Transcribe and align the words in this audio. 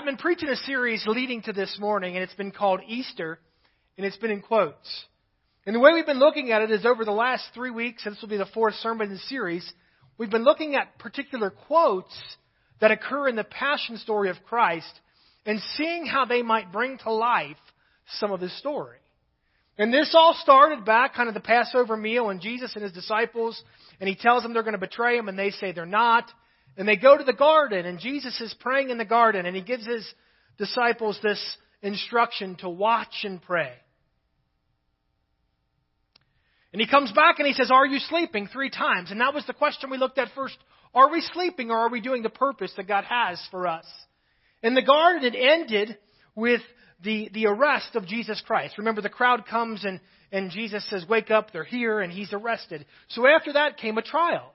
I've 0.00 0.06
been 0.06 0.16
preaching 0.16 0.48
a 0.48 0.56
series 0.56 1.04
leading 1.06 1.42
to 1.42 1.52
this 1.52 1.76
morning, 1.78 2.14
and 2.14 2.24
it's 2.24 2.32
been 2.32 2.52
called 2.52 2.80
Easter, 2.88 3.38
and 3.98 4.06
it's 4.06 4.16
been 4.16 4.30
in 4.30 4.40
quotes. 4.40 5.04
And 5.66 5.76
the 5.76 5.78
way 5.78 5.92
we've 5.92 6.06
been 6.06 6.18
looking 6.18 6.52
at 6.52 6.62
it 6.62 6.70
is 6.70 6.86
over 6.86 7.04
the 7.04 7.10
last 7.10 7.44
three 7.52 7.70
weeks, 7.70 8.06
and 8.06 8.14
this 8.14 8.22
will 8.22 8.30
be 8.30 8.38
the 8.38 8.46
fourth 8.46 8.76
sermon 8.76 9.08
in 9.08 9.12
the 9.12 9.18
series, 9.18 9.70
we've 10.16 10.30
been 10.30 10.42
looking 10.42 10.74
at 10.74 10.98
particular 10.98 11.50
quotes 11.50 12.18
that 12.80 12.90
occur 12.90 13.28
in 13.28 13.36
the 13.36 13.44
passion 13.44 13.98
story 13.98 14.30
of 14.30 14.36
Christ 14.48 14.90
and 15.44 15.60
seeing 15.76 16.06
how 16.06 16.24
they 16.24 16.40
might 16.40 16.72
bring 16.72 16.96
to 17.00 17.12
life 17.12 17.58
some 18.20 18.32
of 18.32 18.40
his 18.40 18.56
story. 18.56 18.96
And 19.76 19.92
this 19.92 20.14
all 20.14 20.34
started 20.40 20.86
back 20.86 21.14
kind 21.14 21.28
of 21.28 21.34
the 21.34 21.40
Passover 21.40 21.98
meal 21.98 22.30
and 22.30 22.40
Jesus 22.40 22.72
and 22.74 22.82
his 22.82 22.92
disciples, 22.92 23.62
and 24.00 24.08
he 24.08 24.14
tells 24.14 24.44
them 24.44 24.54
they're 24.54 24.62
going 24.62 24.72
to 24.72 24.78
betray 24.78 25.18
him, 25.18 25.28
and 25.28 25.38
they 25.38 25.50
say 25.50 25.72
they're 25.72 25.84
not. 25.84 26.24
And 26.76 26.86
they 26.88 26.96
go 26.96 27.16
to 27.16 27.24
the 27.24 27.32
garden, 27.32 27.86
and 27.86 27.98
Jesus 27.98 28.40
is 28.40 28.54
praying 28.60 28.90
in 28.90 28.98
the 28.98 29.04
garden, 29.04 29.46
and 29.46 29.54
he 29.54 29.62
gives 29.62 29.86
his 29.86 30.06
disciples 30.56 31.18
this 31.22 31.40
instruction 31.82 32.56
to 32.56 32.68
watch 32.68 33.24
and 33.24 33.42
pray. 33.42 33.72
And 36.72 36.80
he 36.80 36.86
comes 36.86 37.10
back 37.12 37.38
and 37.38 37.48
he 37.48 37.54
says, 37.54 37.70
Are 37.70 37.86
you 37.86 37.98
sleeping? 37.98 38.46
three 38.46 38.70
times. 38.70 39.10
And 39.10 39.20
that 39.20 39.34
was 39.34 39.44
the 39.46 39.52
question 39.52 39.90
we 39.90 39.98
looked 39.98 40.18
at 40.18 40.28
first. 40.34 40.56
Are 40.94 41.10
we 41.10 41.20
sleeping 41.20 41.70
or 41.70 41.78
are 41.78 41.90
we 41.90 42.00
doing 42.00 42.22
the 42.22 42.30
purpose 42.30 42.72
that 42.76 42.86
God 42.88 43.04
has 43.04 43.40
for 43.50 43.66
us? 43.66 43.86
In 44.62 44.74
the 44.74 44.82
garden, 44.82 45.24
it 45.24 45.36
ended 45.36 45.96
with 46.34 46.60
the, 47.02 47.30
the 47.32 47.46
arrest 47.46 47.94
of 47.94 48.06
Jesus 48.06 48.42
Christ. 48.46 48.78
Remember, 48.78 49.00
the 49.00 49.08
crowd 49.08 49.46
comes 49.46 49.84
and, 49.84 50.00
and 50.30 50.50
Jesus 50.50 50.88
says, 50.90 51.04
Wake 51.08 51.30
up, 51.30 51.52
they're 51.52 51.64
here, 51.64 52.00
and 52.00 52.12
he's 52.12 52.32
arrested. 52.32 52.84
So 53.08 53.26
after 53.26 53.54
that 53.54 53.78
came 53.78 53.98
a 53.98 54.02
trial. 54.02 54.52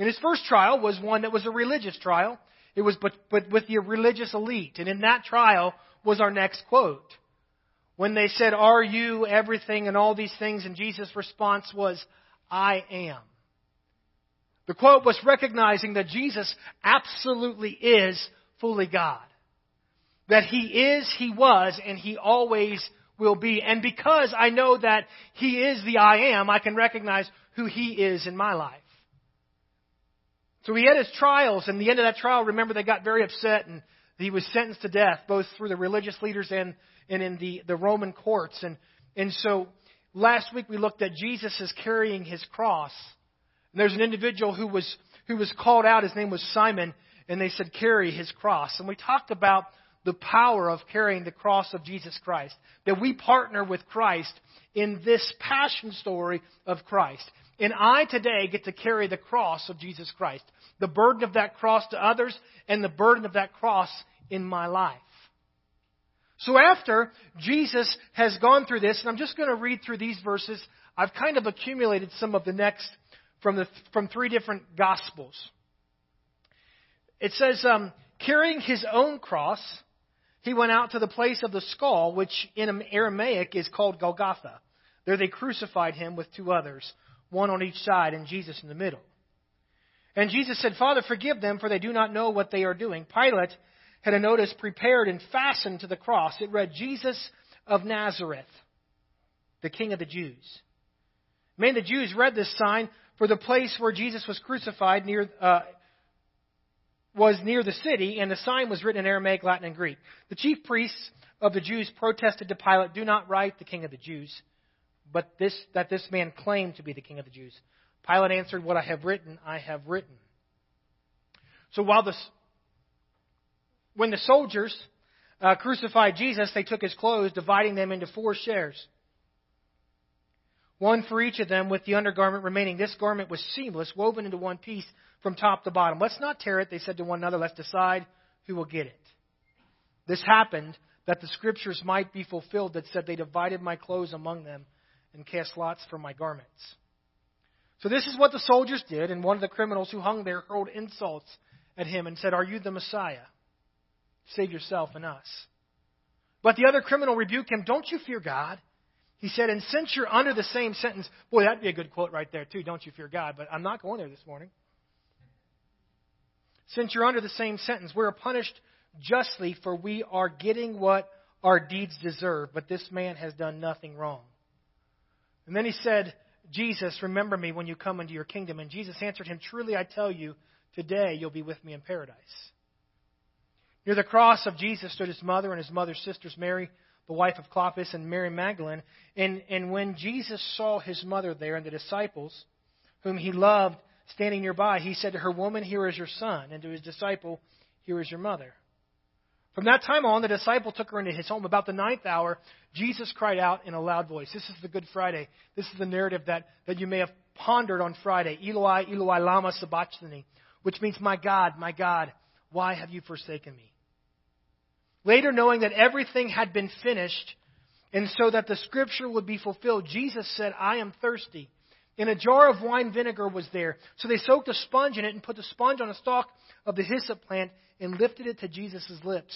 And 0.00 0.06
his 0.06 0.18
first 0.18 0.46
trial 0.46 0.80
was 0.80 0.98
one 0.98 1.22
that 1.22 1.30
was 1.30 1.44
a 1.44 1.50
religious 1.50 1.96
trial. 1.98 2.38
It 2.74 2.80
was 2.80 2.96
but, 2.96 3.12
but 3.30 3.50
with 3.50 3.66
the 3.66 3.78
religious 3.80 4.32
elite. 4.32 4.78
And 4.78 4.88
in 4.88 5.02
that 5.02 5.24
trial 5.24 5.74
was 6.02 6.22
our 6.22 6.30
next 6.30 6.64
quote. 6.70 7.04
When 7.96 8.14
they 8.14 8.28
said, 8.28 8.54
Are 8.54 8.82
you 8.82 9.26
everything 9.26 9.88
and 9.88 9.98
all 9.98 10.14
these 10.14 10.32
things? 10.38 10.64
And 10.64 10.74
Jesus' 10.74 11.14
response 11.14 11.70
was, 11.76 12.02
I 12.50 12.82
am. 12.90 13.18
The 14.66 14.72
quote 14.72 15.04
was 15.04 15.20
recognizing 15.22 15.92
that 15.94 16.06
Jesus 16.06 16.54
absolutely 16.82 17.72
is 17.72 18.18
fully 18.58 18.86
God. 18.86 19.20
That 20.30 20.44
He 20.44 20.60
is, 20.60 21.14
He 21.18 21.30
was, 21.30 21.78
and 21.84 21.98
He 21.98 22.16
always 22.16 22.82
will 23.18 23.34
be. 23.34 23.60
And 23.60 23.82
because 23.82 24.34
I 24.34 24.48
know 24.48 24.78
that 24.78 25.04
He 25.34 25.60
is 25.60 25.84
the 25.84 25.98
I 25.98 26.38
am, 26.38 26.48
I 26.48 26.58
can 26.58 26.74
recognize 26.74 27.30
who 27.56 27.66
He 27.66 28.02
is 28.02 28.26
in 28.26 28.34
my 28.34 28.54
life. 28.54 28.80
So 30.64 30.74
he 30.74 30.86
had 30.86 30.96
his 30.96 31.10
trials, 31.16 31.68
and 31.68 31.80
the 31.80 31.90
end 31.90 31.98
of 31.98 32.04
that 32.04 32.16
trial, 32.16 32.44
remember, 32.44 32.74
they 32.74 32.82
got 32.82 33.02
very 33.02 33.24
upset, 33.24 33.66
and 33.66 33.82
he 34.18 34.30
was 34.30 34.46
sentenced 34.52 34.82
to 34.82 34.88
death, 34.88 35.20
both 35.26 35.46
through 35.56 35.70
the 35.70 35.76
religious 35.76 36.16
leaders 36.20 36.48
and, 36.50 36.74
and 37.08 37.22
in 37.22 37.38
the, 37.38 37.62
the 37.66 37.76
Roman 37.76 38.12
courts. 38.12 38.62
And, 38.62 38.76
and 39.16 39.32
so 39.32 39.68
last 40.12 40.54
week 40.54 40.66
we 40.68 40.76
looked 40.76 41.00
at 41.00 41.14
Jesus 41.14 41.58
is 41.60 41.72
carrying 41.82 42.24
his 42.24 42.44
cross. 42.52 42.92
And 43.72 43.80
there's 43.80 43.94
an 43.94 44.02
individual 44.02 44.54
who 44.54 44.66
was, 44.66 44.96
who 45.26 45.36
was 45.36 45.52
called 45.58 45.86
out, 45.86 46.02
his 46.02 46.14
name 46.14 46.28
was 46.30 46.42
Simon, 46.52 46.92
and 47.28 47.40
they 47.40 47.48
said, 47.48 47.72
carry 47.72 48.10
his 48.10 48.30
cross. 48.32 48.78
And 48.78 48.86
we 48.86 48.96
talked 48.96 49.30
about 49.30 49.64
the 50.04 50.14
power 50.14 50.68
of 50.68 50.80
carrying 50.92 51.24
the 51.24 51.30
cross 51.30 51.72
of 51.72 51.84
Jesus 51.84 52.18
Christ. 52.24 52.54
That 52.86 53.00
we 53.00 53.12
partner 53.14 53.64
with 53.64 53.86
Christ 53.86 54.32
in 54.74 55.00
this 55.04 55.32
passion 55.38 55.92
story 55.92 56.42
of 56.66 56.78
Christ. 56.86 57.30
And 57.60 57.74
I 57.78 58.06
today 58.06 58.48
get 58.50 58.64
to 58.64 58.72
carry 58.72 59.06
the 59.06 59.18
cross 59.18 59.68
of 59.68 59.78
Jesus 59.78 60.10
Christ. 60.16 60.44
The 60.80 60.88
burden 60.88 61.22
of 61.22 61.34
that 61.34 61.56
cross 61.56 61.86
to 61.88 62.02
others 62.02 62.36
and 62.66 62.82
the 62.82 62.88
burden 62.88 63.26
of 63.26 63.34
that 63.34 63.52
cross 63.52 63.90
in 64.30 64.42
my 64.42 64.66
life. 64.66 64.96
So 66.38 66.58
after 66.58 67.12
Jesus 67.38 67.94
has 68.14 68.36
gone 68.38 68.64
through 68.64 68.80
this, 68.80 69.00
and 69.00 69.10
I'm 69.10 69.18
just 69.18 69.36
going 69.36 69.50
to 69.50 69.56
read 69.56 69.80
through 69.84 69.98
these 69.98 70.18
verses, 70.24 70.60
I've 70.96 71.12
kind 71.12 71.36
of 71.36 71.46
accumulated 71.46 72.10
some 72.16 72.34
of 72.34 72.44
the 72.44 72.52
next 72.54 72.88
from, 73.42 73.56
the, 73.56 73.66
from 73.92 74.08
three 74.08 74.30
different 74.30 74.62
Gospels. 74.74 75.34
It 77.20 77.32
says, 77.32 77.62
um, 77.66 77.92
carrying 78.24 78.60
his 78.60 78.86
own 78.90 79.18
cross, 79.18 79.60
he 80.40 80.54
went 80.54 80.72
out 80.72 80.92
to 80.92 80.98
the 80.98 81.06
place 81.06 81.42
of 81.42 81.52
the 81.52 81.60
skull, 81.60 82.14
which 82.14 82.48
in 82.56 82.82
Aramaic 82.90 83.54
is 83.54 83.68
called 83.68 84.00
Golgotha. 84.00 84.60
There 85.04 85.18
they 85.18 85.28
crucified 85.28 85.94
him 85.94 86.16
with 86.16 86.34
two 86.34 86.52
others 86.52 86.90
one 87.30 87.50
on 87.50 87.62
each 87.62 87.76
side, 87.76 88.14
and 88.14 88.26
Jesus 88.26 88.60
in 88.62 88.68
the 88.68 88.74
middle. 88.74 89.00
And 90.16 90.30
Jesus 90.30 90.60
said, 90.60 90.74
Father, 90.78 91.02
forgive 91.06 91.40
them, 91.40 91.58
for 91.58 91.68
they 91.68 91.78
do 91.78 91.92
not 91.92 92.12
know 92.12 92.30
what 92.30 92.50
they 92.50 92.64
are 92.64 92.74
doing. 92.74 93.06
Pilate 93.06 93.50
had 94.02 94.14
a 94.14 94.18
notice 94.18 94.52
prepared 94.58 95.08
and 95.08 95.20
fastened 95.30 95.80
to 95.80 95.86
the 95.86 95.96
cross. 95.96 96.34
It 96.40 96.50
read, 96.50 96.72
Jesus 96.74 97.18
of 97.66 97.84
Nazareth, 97.84 98.46
the 99.62 99.70
King 99.70 99.92
of 99.92 99.98
the 99.98 100.06
Jews. 100.06 100.58
Many 101.56 101.78
of 101.78 101.84
the 101.84 101.90
Jews 101.90 102.14
read 102.16 102.34
this 102.34 102.52
sign, 102.58 102.88
for 103.18 103.28
the 103.28 103.36
place 103.36 103.76
where 103.78 103.92
Jesus 103.92 104.24
was 104.26 104.38
crucified 104.40 105.04
near, 105.04 105.28
uh, 105.40 105.60
was 107.14 107.38
near 107.44 107.62
the 107.62 107.72
city, 107.72 108.18
and 108.18 108.30
the 108.30 108.36
sign 108.36 108.70
was 108.70 108.82
written 108.82 109.00
in 109.00 109.06
Aramaic, 109.06 109.42
Latin, 109.42 109.66
and 109.66 109.76
Greek. 109.76 109.98
The 110.30 110.36
chief 110.36 110.64
priests 110.64 111.10
of 111.40 111.52
the 111.52 111.60
Jews 111.60 111.90
protested 111.98 112.48
to 112.48 112.54
Pilate, 112.54 112.94
Do 112.94 113.04
not 113.04 113.28
write 113.28 113.58
the 113.58 113.64
King 113.64 113.84
of 113.84 113.90
the 113.90 113.96
Jews 113.96 114.32
but 115.12 115.32
this, 115.38 115.56
that 115.74 115.90
this 115.90 116.06
man 116.10 116.32
claimed 116.36 116.76
to 116.76 116.82
be 116.82 116.92
the 116.92 117.00
king 117.00 117.18
of 117.18 117.24
the 117.24 117.30
Jews. 117.30 117.54
Pilate 118.06 118.32
answered, 118.32 118.64
What 118.64 118.76
I 118.76 118.82
have 118.82 119.04
written, 119.04 119.38
I 119.44 119.58
have 119.58 119.86
written. 119.86 120.14
So 121.72 121.82
while 121.82 122.02
the, 122.02 122.14
when 123.94 124.10
the 124.10 124.18
soldiers 124.18 124.76
uh, 125.40 125.54
crucified 125.56 126.16
Jesus, 126.16 126.50
they 126.54 126.62
took 126.62 126.82
his 126.82 126.94
clothes, 126.94 127.32
dividing 127.32 127.74
them 127.74 127.92
into 127.92 128.06
four 128.06 128.34
shares. 128.34 128.82
One 130.78 131.04
for 131.08 131.20
each 131.20 131.40
of 131.40 131.48
them, 131.48 131.68
with 131.68 131.84
the 131.84 131.96
undergarment 131.96 132.42
remaining. 132.42 132.78
This 132.78 132.96
garment 132.98 133.30
was 133.30 133.40
seamless, 133.54 133.92
woven 133.94 134.24
into 134.24 134.38
one 134.38 134.56
piece 134.56 134.86
from 135.22 135.34
top 135.34 135.64
to 135.64 135.70
bottom. 135.70 135.98
Let's 135.98 136.18
not 136.20 136.40
tear 136.40 136.58
it, 136.60 136.70
they 136.70 136.78
said 136.78 136.96
to 136.96 137.04
one 137.04 137.18
another. 137.18 137.36
Let's 137.36 137.54
decide 137.54 138.06
who 138.46 138.54
will 138.56 138.64
get 138.64 138.86
it. 138.86 139.00
This 140.06 140.22
happened 140.24 140.76
that 141.06 141.20
the 141.20 141.28
scriptures 141.28 141.82
might 141.84 142.12
be 142.12 142.24
fulfilled 142.24 142.72
that 142.72 142.86
said, 142.92 143.06
They 143.06 143.16
divided 143.16 143.60
my 143.60 143.76
clothes 143.76 144.14
among 144.14 144.44
them 144.44 144.64
and 145.14 145.26
cast 145.26 145.56
lots 145.56 145.80
for 145.90 145.98
my 145.98 146.12
garments. 146.12 146.74
So 147.80 147.88
this 147.88 148.06
is 148.06 148.18
what 148.18 148.32
the 148.32 148.40
soldiers 148.40 148.84
did, 148.88 149.10
and 149.10 149.24
one 149.24 149.36
of 149.36 149.40
the 149.40 149.48
criminals 149.48 149.90
who 149.90 150.00
hung 150.00 150.24
there 150.24 150.42
hurled 150.42 150.68
insults 150.68 151.26
at 151.78 151.86
him 151.86 152.06
and 152.06 152.18
said, 152.18 152.34
Are 152.34 152.44
you 152.44 152.58
the 152.58 152.70
Messiah? 152.70 153.26
Save 154.34 154.50
yourself 154.50 154.90
and 154.94 155.04
us. 155.04 155.26
But 156.42 156.56
the 156.56 156.66
other 156.68 156.82
criminal 156.82 157.16
rebuked 157.16 157.50
him, 157.50 157.64
Don't 157.66 157.90
you 157.90 157.98
fear 158.06 158.20
God? 158.20 158.58
He 159.18 159.28
said, 159.28 159.50
And 159.50 159.62
since 159.62 159.94
you're 159.96 160.12
under 160.12 160.34
the 160.34 160.42
same 160.42 160.74
sentence, 160.74 161.08
boy, 161.30 161.44
that'd 161.44 161.62
be 161.62 161.68
a 161.68 161.72
good 161.72 161.90
quote 161.90 162.12
right 162.12 162.30
there, 162.32 162.44
too. 162.44 162.62
Don't 162.62 162.84
you 162.84 162.92
fear 162.92 163.08
God? 163.08 163.34
But 163.36 163.48
I'm 163.50 163.62
not 163.62 163.82
going 163.82 163.98
there 163.98 164.08
this 164.08 164.26
morning. 164.26 164.50
Since 166.68 166.94
you're 166.94 167.04
under 167.04 167.20
the 167.20 167.28
same 167.30 167.58
sentence, 167.58 167.92
we're 167.94 168.12
punished 168.12 168.58
justly, 169.00 169.56
for 169.62 169.74
we 169.74 170.04
are 170.10 170.28
getting 170.28 170.78
what 170.78 171.08
our 171.42 171.60
deeds 171.60 171.96
deserve. 172.02 172.50
But 172.54 172.68
this 172.68 172.86
man 172.90 173.16
has 173.16 173.32
done 173.34 173.60
nothing 173.60 173.96
wrong. 173.96 174.20
And 175.46 175.54
then 175.54 175.64
he 175.64 175.72
said, 175.72 176.14
Jesus, 176.50 176.98
remember 177.02 177.36
me 177.36 177.52
when 177.52 177.66
you 177.66 177.76
come 177.76 178.00
into 178.00 178.12
your 178.12 178.24
kingdom. 178.24 178.60
And 178.60 178.70
Jesus 178.70 178.96
answered 179.00 179.26
him, 179.26 179.38
Truly 179.38 179.76
I 179.76 179.84
tell 179.84 180.10
you, 180.10 180.34
today 180.74 181.16
you'll 181.18 181.30
be 181.30 181.42
with 181.42 181.62
me 181.64 181.72
in 181.72 181.80
paradise. 181.80 182.16
Near 183.86 183.94
the 183.94 184.04
cross 184.04 184.46
of 184.46 184.56
Jesus 184.56 184.92
stood 184.92 185.08
his 185.08 185.22
mother 185.22 185.52
and 185.52 185.62
his 185.62 185.70
mother's 185.72 186.00
sisters, 186.04 186.34
Mary, 186.36 186.70
the 187.06 187.12
wife 187.12 187.38
of 187.38 187.50
Clopas, 187.50 187.94
and 187.94 188.08
Mary 188.08 188.30
Magdalene. 188.30 188.82
And, 189.16 189.42
and 189.48 189.72
when 189.72 189.96
Jesus 189.96 190.42
saw 190.56 190.78
his 190.78 191.04
mother 191.04 191.34
there 191.34 191.56
and 191.56 191.64
the 191.64 191.70
disciples, 191.70 192.44
whom 193.02 193.16
he 193.16 193.32
loved, 193.32 193.76
standing 194.14 194.42
nearby, 194.42 194.80
he 194.80 194.94
said 194.94 195.14
to 195.14 195.18
her, 195.18 195.30
Woman, 195.30 195.62
here 195.62 195.86
is 195.88 195.96
your 195.96 196.06
son. 196.06 196.50
And 196.52 196.62
to 196.62 196.68
his 196.68 196.82
disciple, 196.82 197.40
Here 197.84 198.00
is 198.00 198.10
your 198.10 198.20
mother. 198.20 198.52
From 199.54 199.64
that 199.64 199.82
time 199.82 200.06
on, 200.06 200.22
the 200.22 200.28
disciple 200.28 200.72
took 200.72 200.90
her 200.90 201.00
into 201.00 201.12
his 201.12 201.28
home. 201.28 201.44
About 201.44 201.66
the 201.66 201.72
ninth 201.72 202.06
hour, 202.06 202.38
Jesus 202.74 203.12
cried 203.16 203.38
out 203.38 203.66
in 203.66 203.74
a 203.74 203.80
loud 203.80 204.08
voice. 204.08 204.30
This 204.32 204.48
is 204.48 204.54
the 204.62 204.68
Good 204.68 204.86
Friday. 204.92 205.28
This 205.56 205.66
is 205.66 205.78
the 205.78 205.86
narrative 205.86 206.22
that, 206.26 206.46
that 206.66 206.78
you 206.78 206.86
may 206.86 206.98
have 206.98 207.10
pondered 207.34 207.80
on 207.80 207.96
Friday. 208.02 208.38
Eloi, 208.48 208.84
Eloi, 208.88 209.18
lama 209.18 209.52
sabachthani, 209.52 210.24
which 210.62 210.80
means, 210.80 210.96
My 211.00 211.16
God, 211.16 211.58
my 211.58 211.72
God, 211.72 212.12
why 212.52 212.74
have 212.74 212.90
you 212.90 213.00
forsaken 213.00 213.56
me? 213.56 213.72
Later, 215.04 215.32
knowing 215.32 215.60
that 215.60 215.72
everything 215.72 216.28
had 216.28 216.52
been 216.52 216.70
finished, 216.82 217.34
and 217.92 218.08
so 218.16 218.30
that 218.30 218.46
the 218.46 218.56
scripture 218.56 219.08
would 219.08 219.26
be 219.26 219.38
fulfilled, 219.38 219.86
Jesus 219.90 220.30
said, 220.36 220.54
I 220.58 220.76
am 220.76 220.92
thirsty. 221.00 221.48
And 221.98 222.08
a 222.08 222.14
jar 222.14 222.48
of 222.48 222.62
wine 222.62 222.92
vinegar 222.92 223.28
was 223.28 223.46
there. 223.52 223.76
So 223.98 224.08
they 224.08 224.16
soaked 224.16 224.48
a 224.48 224.54
sponge 224.54 224.96
in 224.96 225.04
it 225.04 225.12
and 225.14 225.22
put 225.22 225.36
the 225.36 225.42
sponge 225.42 225.80
on 225.80 225.90
a 225.90 225.94
stalk 225.94 226.28
of 226.64 226.76
the 226.76 226.82
hyssop 226.82 227.24
plant 227.26 227.50
and 227.78 227.98
lifted 227.98 228.26
it 228.26 228.40
to 228.40 228.48
Jesus' 228.48 228.90
lips. 229.04 229.34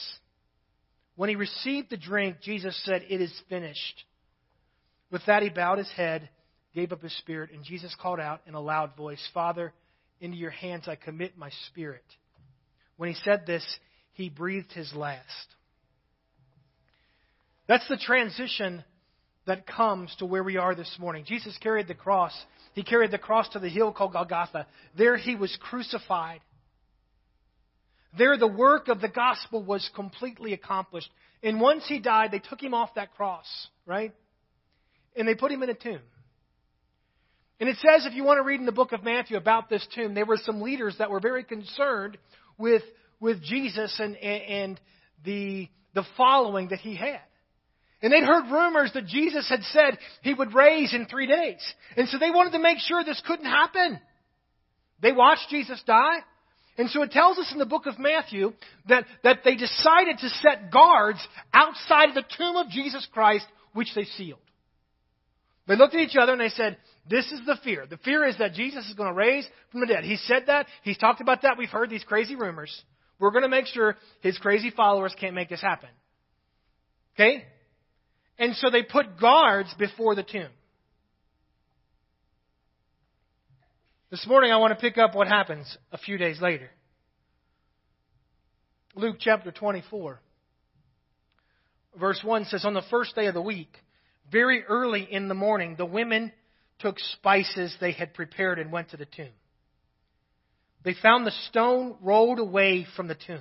When 1.16 1.28
he 1.28 1.36
received 1.36 1.90
the 1.90 1.96
drink, 1.96 2.36
Jesus 2.42 2.80
said, 2.84 3.04
It 3.08 3.20
is 3.20 3.32
finished. 3.48 4.04
With 5.10 5.22
that, 5.26 5.42
he 5.42 5.48
bowed 5.48 5.78
his 5.78 5.90
head, 5.90 6.28
gave 6.74 6.92
up 6.92 7.02
his 7.02 7.16
spirit, 7.18 7.50
and 7.52 7.62
Jesus 7.64 7.94
called 8.00 8.18
out 8.18 8.40
in 8.46 8.54
a 8.54 8.60
loud 8.60 8.96
voice, 8.96 9.22
Father, 9.32 9.72
into 10.20 10.36
your 10.36 10.50
hands 10.50 10.88
I 10.88 10.96
commit 10.96 11.36
my 11.36 11.50
spirit. 11.68 12.04
When 12.96 13.08
he 13.08 13.16
said 13.24 13.46
this, 13.46 13.64
he 14.12 14.28
breathed 14.28 14.72
his 14.72 14.92
last. 14.94 15.46
That's 17.66 17.86
the 17.88 17.96
transition 17.96 18.84
that 19.46 19.66
comes 19.66 20.14
to 20.18 20.26
where 20.26 20.42
we 20.42 20.56
are 20.56 20.74
this 20.74 20.96
morning. 20.98 21.24
Jesus 21.26 21.56
carried 21.58 21.88
the 21.88 21.94
cross. 21.94 22.32
He 22.72 22.82
carried 22.82 23.10
the 23.10 23.18
cross 23.18 23.48
to 23.50 23.58
the 23.58 23.68
hill 23.68 23.92
called 23.92 24.12
Golgotha. 24.12 24.66
There 24.96 25.16
he 25.16 25.36
was 25.36 25.56
crucified. 25.60 26.40
There 28.16 28.36
the 28.38 28.46
work 28.46 28.88
of 28.88 29.00
the 29.00 29.08
gospel 29.08 29.62
was 29.62 29.88
completely 29.94 30.52
accomplished. 30.52 31.10
And 31.42 31.60
once 31.60 31.84
he 31.86 31.98
died, 31.98 32.30
they 32.30 32.38
took 32.38 32.62
him 32.62 32.72
off 32.72 32.94
that 32.94 33.14
cross, 33.14 33.46
right? 33.86 34.12
And 35.16 35.28
they 35.28 35.34
put 35.34 35.52
him 35.52 35.62
in 35.62 35.70
a 35.70 35.74
tomb. 35.74 36.00
And 37.60 37.68
it 37.68 37.76
says, 37.76 38.06
if 38.06 38.14
you 38.14 38.24
want 38.24 38.38
to 38.38 38.42
read 38.42 38.60
in 38.60 38.66
the 38.66 38.72
book 38.72 38.92
of 38.92 39.04
Matthew 39.04 39.36
about 39.36 39.68
this 39.68 39.86
tomb, 39.94 40.14
there 40.14 40.26
were 40.26 40.38
some 40.42 40.60
leaders 40.60 40.96
that 40.98 41.10
were 41.10 41.20
very 41.20 41.44
concerned 41.44 42.18
with, 42.58 42.82
with 43.20 43.42
Jesus 43.42 43.94
and, 44.00 44.16
and 44.16 44.80
the, 45.24 45.68
the 45.94 46.04
following 46.16 46.68
that 46.68 46.80
he 46.80 46.96
had. 46.96 47.20
And 48.04 48.12
they'd 48.12 48.22
heard 48.22 48.52
rumors 48.52 48.90
that 48.92 49.06
Jesus 49.06 49.48
had 49.48 49.62
said 49.62 49.98
he 50.20 50.34
would 50.34 50.52
raise 50.52 50.92
in 50.92 51.06
three 51.06 51.26
days. 51.26 51.64
And 51.96 52.06
so 52.06 52.18
they 52.18 52.28
wanted 52.28 52.52
to 52.52 52.58
make 52.58 52.76
sure 52.78 53.02
this 53.02 53.22
couldn't 53.26 53.46
happen. 53.46 53.98
They 55.00 55.10
watched 55.10 55.48
Jesus 55.48 55.82
die. 55.86 56.18
And 56.76 56.90
so 56.90 57.00
it 57.00 57.12
tells 57.12 57.38
us 57.38 57.50
in 57.50 57.58
the 57.58 57.64
book 57.64 57.86
of 57.86 57.98
Matthew 57.98 58.52
that, 58.90 59.06
that 59.22 59.38
they 59.42 59.54
decided 59.56 60.18
to 60.18 60.28
set 60.28 60.70
guards 60.70 61.26
outside 61.54 62.10
of 62.10 62.14
the 62.14 62.26
tomb 62.36 62.56
of 62.56 62.68
Jesus 62.68 63.08
Christ, 63.10 63.46
which 63.72 63.88
they 63.94 64.04
sealed. 64.04 64.38
They 65.66 65.76
looked 65.76 65.94
at 65.94 66.00
each 66.00 66.16
other 66.16 66.32
and 66.32 66.40
they 66.42 66.50
said, 66.50 66.76
This 67.08 67.32
is 67.32 67.40
the 67.46 67.56
fear. 67.64 67.86
The 67.88 67.96
fear 67.96 68.26
is 68.26 68.36
that 68.36 68.52
Jesus 68.52 68.86
is 68.86 68.92
going 68.92 69.08
to 69.08 69.18
raise 69.18 69.48
from 69.72 69.80
the 69.80 69.86
dead. 69.86 70.04
He 70.04 70.16
said 70.16 70.42
that. 70.48 70.66
He's 70.82 70.98
talked 70.98 71.22
about 71.22 71.40
that. 71.40 71.56
We've 71.56 71.70
heard 71.70 71.88
these 71.88 72.04
crazy 72.04 72.36
rumors. 72.36 72.82
We're 73.18 73.30
going 73.30 73.44
to 73.44 73.48
make 73.48 73.64
sure 73.64 73.96
his 74.20 74.36
crazy 74.36 74.70
followers 74.70 75.14
can't 75.18 75.34
make 75.34 75.48
this 75.48 75.62
happen. 75.62 75.88
Okay? 77.14 77.46
And 78.38 78.54
so 78.56 78.70
they 78.70 78.82
put 78.82 79.20
guards 79.20 79.72
before 79.78 80.14
the 80.14 80.22
tomb. 80.22 80.50
This 84.10 84.26
morning 84.26 84.52
I 84.52 84.58
want 84.58 84.72
to 84.72 84.80
pick 84.80 84.98
up 84.98 85.14
what 85.14 85.28
happens 85.28 85.76
a 85.92 85.98
few 85.98 86.18
days 86.18 86.40
later. 86.40 86.70
Luke 88.94 89.16
chapter 89.18 89.50
24, 89.50 90.20
verse 91.98 92.20
1 92.22 92.44
says, 92.44 92.64
On 92.64 92.74
the 92.74 92.82
first 92.90 93.16
day 93.16 93.26
of 93.26 93.34
the 93.34 93.42
week, 93.42 93.76
very 94.30 94.62
early 94.64 95.02
in 95.10 95.26
the 95.26 95.34
morning, 95.34 95.74
the 95.76 95.84
women 95.84 96.32
took 96.78 96.98
spices 96.98 97.74
they 97.80 97.90
had 97.90 98.14
prepared 98.14 98.60
and 98.60 98.70
went 98.70 98.90
to 98.90 98.96
the 98.96 99.06
tomb. 99.06 99.32
They 100.84 100.94
found 100.94 101.26
the 101.26 101.32
stone 101.48 101.96
rolled 102.00 102.38
away 102.38 102.86
from 102.94 103.08
the 103.08 103.16
tomb. 103.16 103.40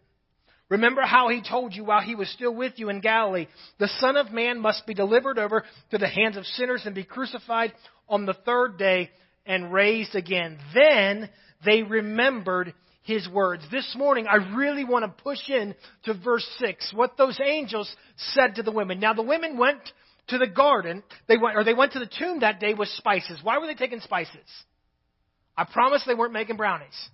Remember 0.71 1.01
how 1.01 1.27
he 1.27 1.41
told 1.41 1.75
you 1.75 1.83
while 1.83 1.99
he 1.99 2.15
was 2.15 2.29
still 2.29 2.55
with 2.55 2.73
you 2.77 2.87
in 2.87 3.01
Galilee, 3.01 3.47
the 3.77 3.89
Son 3.99 4.15
of 4.15 4.31
Man 4.31 4.61
must 4.61 4.87
be 4.87 4.93
delivered 4.93 5.37
over 5.37 5.65
to 5.91 5.97
the 5.97 6.07
hands 6.07 6.37
of 6.37 6.45
sinners 6.45 6.83
and 6.85 6.95
be 6.95 7.03
crucified 7.03 7.73
on 8.07 8.25
the 8.25 8.33
third 8.45 8.77
day 8.77 9.11
and 9.45 9.73
raised 9.73 10.15
again. 10.15 10.57
Then 10.73 11.29
they 11.65 11.83
remembered 11.83 12.73
his 13.03 13.27
words. 13.27 13.63
This 13.69 13.93
morning, 13.97 14.27
I 14.27 14.55
really 14.55 14.85
want 14.85 15.03
to 15.03 15.23
push 15.23 15.49
in 15.49 15.75
to 16.03 16.13
verse 16.13 16.47
6, 16.59 16.93
what 16.95 17.17
those 17.17 17.37
angels 17.45 17.93
said 18.33 18.55
to 18.55 18.63
the 18.63 18.71
women. 18.71 19.01
Now, 19.01 19.13
the 19.13 19.23
women 19.23 19.57
went 19.57 19.81
to 20.29 20.37
the 20.37 20.47
garden, 20.47 21.03
they 21.27 21.35
went, 21.35 21.57
or 21.57 21.65
they 21.65 21.73
went 21.73 21.91
to 21.93 21.99
the 21.99 22.09
tomb 22.17 22.39
that 22.39 22.61
day 22.61 22.75
with 22.75 22.87
spices. 22.89 23.41
Why 23.43 23.57
were 23.57 23.67
they 23.67 23.75
taking 23.75 23.99
spices? 23.99 24.37
I 25.57 25.65
promise 25.65 26.01
they 26.07 26.15
weren't 26.15 26.31
making 26.31 26.55
brownies. 26.55 27.09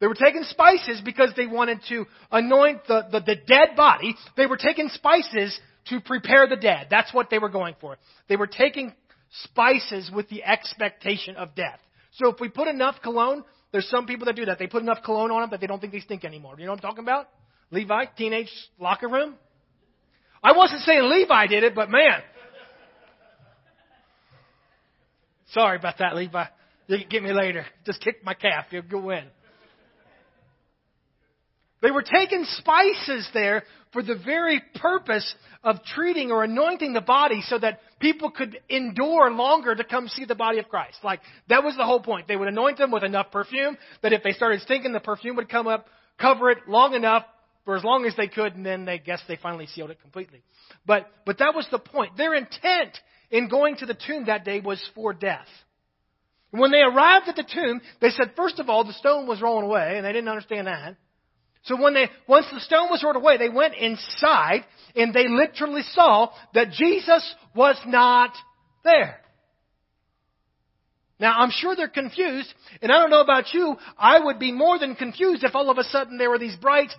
They 0.00 0.06
were 0.06 0.14
taking 0.14 0.42
spices 0.44 1.00
because 1.04 1.32
they 1.36 1.46
wanted 1.46 1.80
to 1.88 2.04
anoint 2.30 2.86
the, 2.86 3.06
the, 3.10 3.20
the, 3.20 3.36
dead 3.36 3.76
body. 3.76 4.14
They 4.36 4.46
were 4.46 4.58
taking 4.58 4.90
spices 4.90 5.58
to 5.88 6.00
prepare 6.00 6.46
the 6.46 6.56
dead. 6.56 6.88
That's 6.90 7.14
what 7.14 7.30
they 7.30 7.38
were 7.38 7.48
going 7.48 7.76
for. 7.80 7.96
They 8.28 8.36
were 8.36 8.46
taking 8.46 8.92
spices 9.44 10.10
with 10.14 10.28
the 10.28 10.44
expectation 10.44 11.36
of 11.36 11.54
death. 11.54 11.80
So 12.12 12.28
if 12.28 12.40
we 12.40 12.48
put 12.48 12.68
enough 12.68 12.96
cologne, 13.02 13.42
there's 13.72 13.88
some 13.88 14.06
people 14.06 14.26
that 14.26 14.36
do 14.36 14.44
that. 14.46 14.58
They 14.58 14.66
put 14.66 14.82
enough 14.82 14.98
cologne 15.04 15.30
on 15.30 15.40
them 15.42 15.50
that 15.50 15.60
they 15.60 15.66
don't 15.66 15.80
think 15.80 15.92
they 15.92 16.00
stink 16.00 16.24
anymore. 16.24 16.56
You 16.58 16.66
know 16.66 16.72
what 16.72 16.84
I'm 16.84 16.90
talking 16.90 17.04
about? 17.04 17.28
Levi, 17.70 18.04
teenage 18.16 18.50
locker 18.78 19.08
room? 19.08 19.34
I 20.42 20.52
wasn't 20.52 20.82
saying 20.82 21.02
Levi 21.02 21.46
did 21.46 21.64
it, 21.64 21.74
but 21.74 21.90
man. 21.90 22.20
Sorry 25.52 25.78
about 25.78 25.98
that, 25.98 26.14
Levi. 26.14 26.44
You 26.88 26.98
can 26.98 27.08
get 27.08 27.22
me 27.22 27.32
later. 27.32 27.64
Just 27.84 28.00
kick 28.00 28.24
my 28.24 28.34
calf. 28.34 28.66
You'll 28.70 28.82
go 28.82 29.10
in. 29.10 29.24
They 31.82 31.90
were 31.90 32.02
taking 32.02 32.44
spices 32.58 33.28
there 33.34 33.64
for 33.92 34.02
the 34.02 34.16
very 34.16 34.62
purpose 34.76 35.34
of 35.62 35.82
treating 35.84 36.30
or 36.30 36.44
anointing 36.44 36.92
the 36.92 37.00
body 37.00 37.42
so 37.46 37.58
that 37.58 37.80
people 38.00 38.30
could 38.30 38.58
endure 38.68 39.30
longer 39.30 39.74
to 39.74 39.84
come 39.84 40.08
see 40.08 40.24
the 40.24 40.34
body 40.34 40.58
of 40.58 40.68
Christ. 40.68 40.98
Like, 41.02 41.20
that 41.48 41.64
was 41.64 41.76
the 41.76 41.84
whole 41.84 42.00
point. 42.00 42.28
They 42.28 42.36
would 42.36 42.48
anoint 42.48 42.78
them 42.78 42.90
with 42.90 43.04
enough 43.04 43.30
perfume 43.30 43.76
that 44.02 44.12
if 44.12 44.22
they 44.22 44.32
started 44.32 44.62
stinking, 44.62 44.92
the 44.92 45.00
perfume 45.00 45.36
would 45.36 45.48
come 45.48 45.66
up, 45.66 45.86
cover 46.18 46.50
it 46.50 46.58
long 46.66 46.94
enough 46.94 47.24
for 47.64 47.76
as 47.76 47.84
long 47.84 48.06
as 48.06 48.14
they 48.16 48.28
could, 48.28 48.54
and 48.54 48.64
then 48.64 48.84
they 48.84 48.98
guess 48.98 49.20
they 49.26 49.36
finally 49.36 49.66
sealed 49.66 49.90
it 49.90 50.00
completely. 50.00 50.42
But, 50.86 51.10
but 51.26 51.38
that 51.38 51.54
was 51.54 51.66
the 51.70 51.80
point. 51.80 52.16
Their 52.16 52.34
intent 52.34 52.96
in 53.30 53.48
going 53.48 53.76
to 53.78 53.86
the 53.86 53.96
tomb 54.06 54.26
that 54.26 54.44
day 54.44 54.60
was 54.60 54.80
for 54.94 55.12
death. 55.12 55.48
When 56.52 56.70
they 56.70 56.80
arrived 56.80 57.28
at 57.28 57.36
the 57.36 57.42
tomb, 57.44 57.80
they 58.00 58.10
said, 58.10 58.32
first 58.36 58.60
of 58.60 58.70
all, 58.70 58.84
the 58.84 58.92
stone 58.94 59.26
was 59.26 59.42
rolling 59.42 59.66
away, 59.66 59.94
and 59.96 60.06
they 60.06 60.12
didn't 60.12 60.28
understand 60.28 60.68
that. 60.68 60.96
So 61.66 61.80
when 61.80 61.94
they, 61.94 62.08
once 62.28 62.46
the 62.52 62.60
stone 62.60 62.88
was 62.90 63.02
rolled 63.02 63.16
away, 63.16 63.38
they 63.38 63.48
went 63.48 63.74
inside 63.74 64.64
and 64.94 65.12
they 65.12 65.26
literally 65.28 65.82
saw 65.82 66.30
that 66.54 66.70
Jesus 66.70 67.34
was 67.54 67.76
not 67.86 68.32
there. 68.84 69.18
Now, 71.18 71.38
I'm 71.40 71.50
sure 71.50 71.74
they're 71.74 71.88
confused, 71.88 72.52
and 72.82 72.92
I 72.92 72.98
don't 73.00 73.10
know 73.10 73.22
about 73.22 73.52
you, 73.52 73.76
I 73.98 74.22
would 74.22 74.38
be 74.38 74.52
more 74.52 74.78
than 74.78 74.94
confused 74.94 75.44
if 75.44 75.54
all 75.54 75.70
of 75.70 75.78
a 75.78 75.84
sudden 75.84 76.18
there 76.18 76.30
were 76.30 76.38
these 76.38 76.56
bright 76.56 76.92